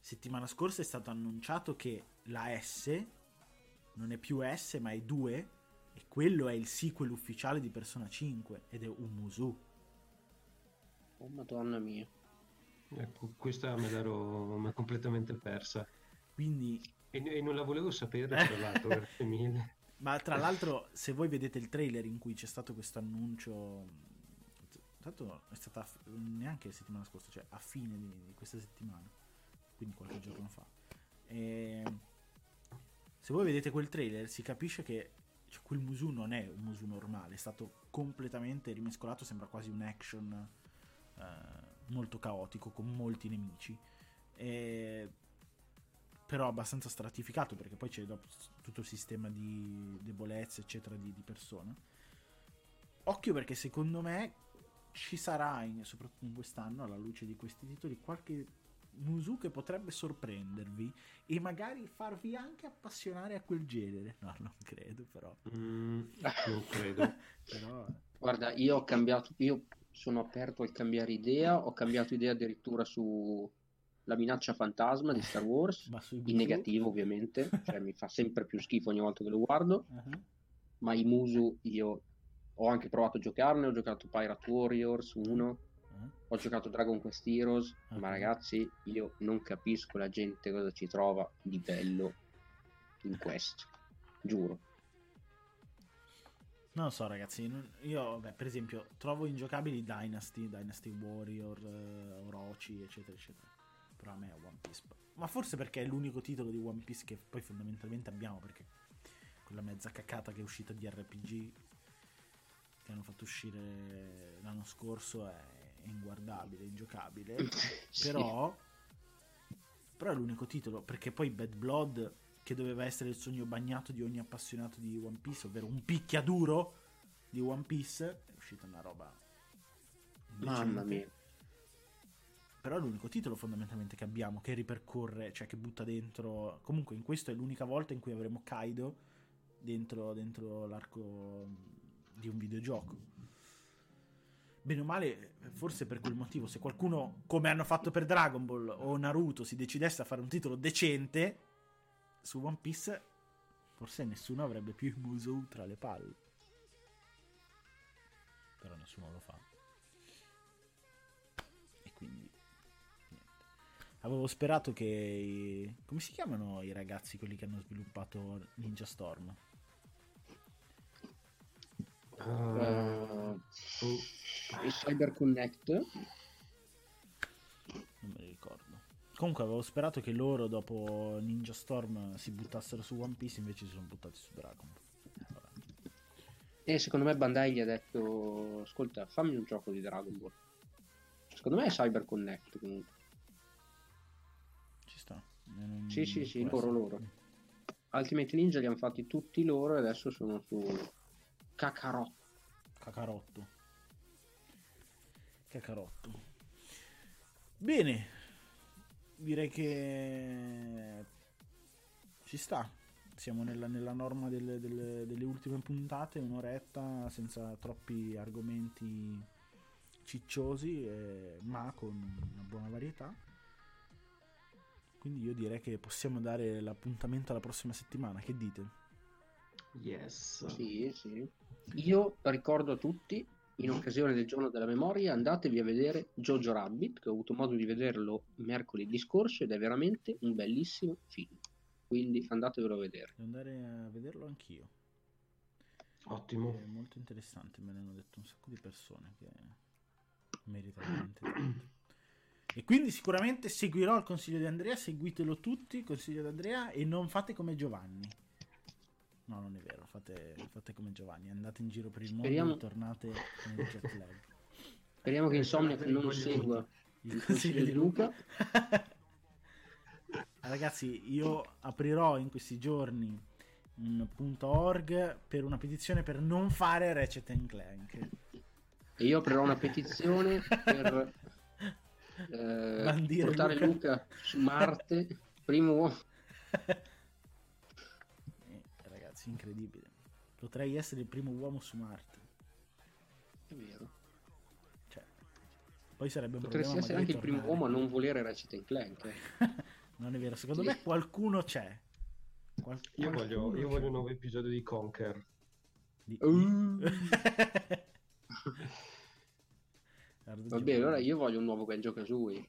[0.00, 3.06] Settimana scorsa è stato annunciato che la S
[3.94, 5.50] non è più S ma è 2
[5.94, 9.56] e quello è il sequel ufficiale di Persona 5 ed è un Musu.
[11.18, 12.06] Oh madonna mia.
[12.96, 15.86] Ecco, questa me l'ero completamente persa.
[16.34, 16.80] Quindi
[17.10, 19.76] E, e non la volevo sapere, tra l'altro, grazie mille.
[19.98, 24.06] Ma tra l'altro, se voi vedete il trailer in cui c'è stato questo annuncio,
[25.02, 29.08] tanto è stata f- neanche settimana scorsa, cioè a fine di, di questa settimana,
[29.76, 30.66] quindi qualche giorno fa.
[31.26, 31.82] E
[33.20, 35.10] se voi vedete quel trailer, si capisce che
[35.48, 39.82] cioè, quel Musu non è un Musu normale, è stato completamente rimescolato, sembra quasi un
[39.82, 40.48] action
[41.14, 41.22] eh,
[41.86, 43.76] molto caotico con molti nemici.
[44.34, 45.10] E
[46.28, 48.04] però abbastanza stratificato perché poi c'è
[48.60, 51.74] tutto il sistema di debolezza eccetera di, di persona
[53.04, 54.34] occhio perché secondo me
[54.98, 58.46] ci sarà in- soprattutto in quest'anno alla luce di questi titoli qualche
[59.00, 60.92] Musu che potrebbe sorprendervi
[61.26, 64.16] e magari farvi anche appassionare a quel genere.
[64.18, 65.32] No non credo però.
[65.54, 66.00] Mm,
[66.48, 67.14] non credo.
[67.48, 67.86] però
[68.18, 73.48] Guarda, io ho cambiato, io sono aperto al cambiare idea, ho cambiato idea addirittura su
[74.04, 75.88] la minaccia fantasma di Star Wars,
[76.24, 80.22] in negativo ovviamente, cioè mi fa sempre più schifo ogni volta che lo guardo, Uh-huh.
[80.78, 82.00] ma i Musu io
[82.60, 85.58] ho anche provato a giocarne, ho giocato Pirate Warriors 1,
[85.90, 86.10] Uh-huh.
[86.28, 87.98] ho giocato Dragon Quest Heroes, Ok.
[87.98, 92.14] ma ragazzi io non capisco la gente cosa ci trova di bello
[93.02, 93.64] in questo,
[94.20, 94.58] giuro.
[96.72, 97.50] Non lo so, ragazzi.
[97.82, 103.48] Io, vabbè, per esempio, trovo ingiocabili Dynasty, Dynasty Warrior, eh, Orochi, eccetera, eccetera.
[103.96, 104.82] Però a me è One Piece.
[105.14, 108.64] Ma forse perché è l'unico titolo di One Piece che poi fondamentalmente abbiamo, perché
[109.42, 111.50] quella mezza cacata che è uscita di RPG
[112.88, 115.38] che hanno fatto uscire l'anno scorso è
[115.82, 117.36] inguardabile, ingiocabile.
[117.90, 118.10] Sì.
[118.10, 118.54] Però,
[119.96, 124.02] però è l'unico titolo, perché poi Bad Blood, che doveva essere il sogno bagnato di
[124.02, 126.74] ogni appassionato di One Piece, ovvero un picchiaduro
[127.28, 129.12] di One Piece, è uscita una roba...
[130.38, 131.10] Mamma mia.
[132.60, 136.60] Però è l'unico titolo fondamentalmente che abbiamo, che ripercorre, cioè che butta dentro...
[136.62, 138.96] Comunque in questo è l'unica volta in cui avremo Kaido
[139.60, 141.76] dentro, dentro l'arco
[142.18, 142.96] di un videogioco.
[144.62, 148.68] Bene o male, forse per quel motivo, se qualcuno, come hanno fatto per Dragon Ball
[148.68, 151.40] o Naruto, si decidesse a fare un titolo decente
[152.20, 153.02] su One Piece,
[153.76, 156.14] forse nessuno avrebbe più il Musou tra le palle.
[158.60, 159.38] Però nessuno lo fa.
[161.84, 162.28] E quindi...
[164.00, 164.84] Avevo sperato che...
[164.84, 169.34] i- Come si chiamano i ragazzi, quelli che hanno sviluppato Ninja Storm?
[172.20, 173.40] Oh,
[174.64, 175.86] il Cyber Connect Non
[178.12, 178.64] me li ricordo.
[179.16, 183.72] Comunque avevo sperato che loro dopo Ninja Storm si buttassero su One Piece, invece si
[183.72, 184.86] sono buttati su Dragon Ball.
[185.32, 185.48] Vabbè.
[186.64, 190.30] e secondo me Bandai gli ha detto ascolta fammi un gioco di Dragon Ball
[191.34, 192.92] secondo me è Cyber Connect comunque
[194.84, 195.14] Ci sta.
[195.46, 196.72] Eh, non- Sì, sì, sì, loro, essere.
[196.72, 197.00] loro.
[197.92, 200.56] Ultimate Ninja li hanno fatti tutti loro e adesso sono su
[201.58, 202.12] Kakarot
[202.78, 203.46] Cacarotto.
[205.48, 206.10] Cacarotto.
[207.58, 208.06] Bene.
[209.16, 211.04] Direi che
[212.22, 212.70] ci sta.
[213.14, 219.20] Siamo nella, nella norma delle, delle- delle ultime puntate, un'oretta senza troppi argomenti
[220.04, 221.94] cicciosi, eh, ma con
[222.34, 223.12] una buona varietà.
[224.98, 228.20] Quindi io direi che possiamo dare l'appuntamento alla prossima settimana.
[228.20, 228.86] Che dite?
[229.82, 230.46] yes.
[230.46, 231.28] sì sì
[231.74, 233.26] io ricordo a tutti
[233.60, 237.56] in occasione del giorno della memoria andatevi a vedere Jojo Rabbit, che ho avuto modo
[237.56, 241.36] di vederlo mercoledì scorso ed è veramente un bellissimo film.
[241.86, 243.12] Quindi andatevelo a vedere.
[243.16, 244.68] Devo andare a vederlo anch'io.
[246.04, 246.56] Ottimo.
[246.56, 249.26] È molto interessante, me ne hanno detto un sacco di persone che
[250.44, 251.76] merita veramente tanto.
[252.54, 256.84] E quindi sicuramente seguirò il consiglio di Andrea, seguitelo tutti, il consiglio di Andrea e
[256.84, 258.08] non fate come Giovanni.
[259.28, 262.54] No, non è vero, fate, fate come Giovanni, andate in giro per il mondo Speriamo...
[262.54, 263.12] e tornate
[263.54, 264.20] nel jet lag.
[264.96, 266.66] Speriamo che Insomniac non segua
[267.02, 268.10] il consiglio di Luca.
[270.40, 273.20] Ragazzi, io aprirò in questi giorni
[273.74, 278.08] un punto .org per una petizione per non fare Ratchet Clank.
[278.96, 281.12] E io aprirò una petizione per
[282.30, 283.66] eh, portare Luca.
[283.66, 284.06] Luca.
[284.22, 285.06] su Marte,
[285.44, 285.96] primo uomo.
[289.18, 289.90] Ragazzi, incredibile.
[290.38, 292.18] Potrei essere il primo uomo su Marte.
[293.48, 293.90] È vero.
[294.88, 295.02] Cioè,
[295.96, 296.84] poi sarebbe un Potresti problema.
[296.84, 299.04] essere anche il primo uomo a non volere Ratchet Clank.
[299.04, 299.14] Eh.
[299.98, 300.68] non è vero, secondo sì.
[300.68, 301.76] me qualcuno c'è.
[302.62, 305.26] Qual- io, voglio, io voglio un nuovo episodio di Conker.
[306.04, 306.16] Di...
[306.20, 306.78] Uh.
[310.24, 312.48] Vabbè, allora io voglio un nuovo Banjo Kazooie.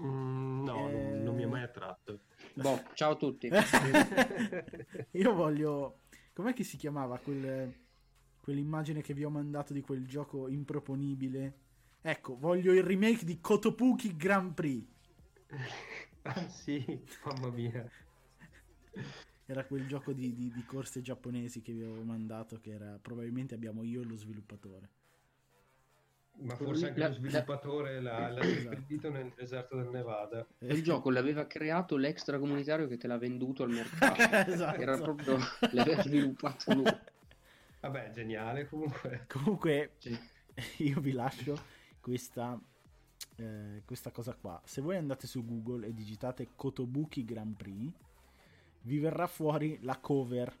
[0.00, 0.92] Mm, no, eh...
[0.92, 2.20] non, non, mi è mai attratto.
[2.54, 3.50] Boh, ciao a tutti.
[5.12, 6.02] io voglio.
[6.32, 7.72] Com'è che si chiamava quel...
[8.40, 11.58] quell'immagine che vi ho mandato di quel gioco improponibile?
[12.00, 14.86] Ecco, voglio il remake di Kotopuki Grand Prix.
[16.22, 16.84] ah, sì,
[17.24, 17.90] mamma mia.
[19.46, 23.54] Era quel gioco di, di, di corse giapponesi che vi avevo mandato, che era probabilmente
[23.54, 24.90] abbiamo io e lo sviluppatore.
[26.36, 29.10] Ma forse anche la, lo sviluppatore la, l'ha esatto.
[29.10, 30.44] nel deserto del Nevada.
[30.58, 34.20] Il gioco l'aveva creato l'extracomunitario che te l'ha venduto al mercato.
[34.50, 34.80] esatto.
[34.80, 35.38] Era proprio
[35.72, 36.84] l'aveva sviluppato lui.
[37.80, 39.26] Vabbè, geniale comunque.
[39.28, 39.92] Comunque,
[40.78, 41.56] io vi lascio
[42.00, 42.58] questa,
[43.36, 44.60] eh, questa cosa qua.
[44.64, 47.92] Se voi andate su Google e digitate Kotobuki Grand Prix,
[48.82, 50.52] vi verrà fuori la cover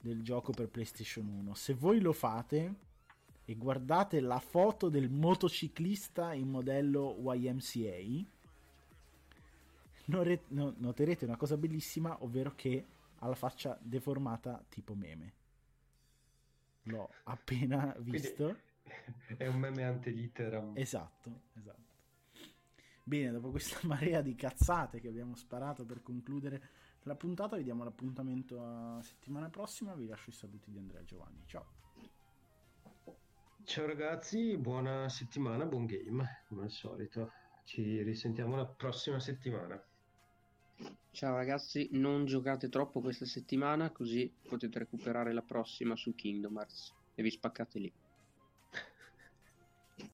[0.00, 1.54] del gioco per PlayStation 1.
[1.54, 2.74] Se voi lo fate
[3.48, 8.24] e guardate la foto del motociclista in modello YMCA,
[10.06, 12.84] noterete una cosa bellissima, ovvero che
[13.20, 15.32] ha la faccia deformata tipo meme.
[16.82, 18.56] L'ho appena visto.
[19.24, 20.72] Quindi è un meme antelitteram.
[20.74, 21.84] Esatto, esatto.
[23.04, 26.68] Bene, dopo questa marea di cazzate che abbiamo sparato per concludere
[27.02, 29.94] la puntata, vi diamo l'appuntamento a settimana prossima.
[29.94, 31.44] Vi lascio i saluti di Andrea Giovanni.
[31.46, 31.75] Ciao.
[33.66, 37.32] Ciao ragazzi, buona settimana, buon game, come al solito.
[37.64, 39.84] Ci risentiamo la prossima settimana.
[41.10, 46.94] Ciao ragazzi, non giocate troppo questa settimana così potete recuperare la prossima su Kingdom Hearts
[47.16, 47.92] e vi spaccate lì.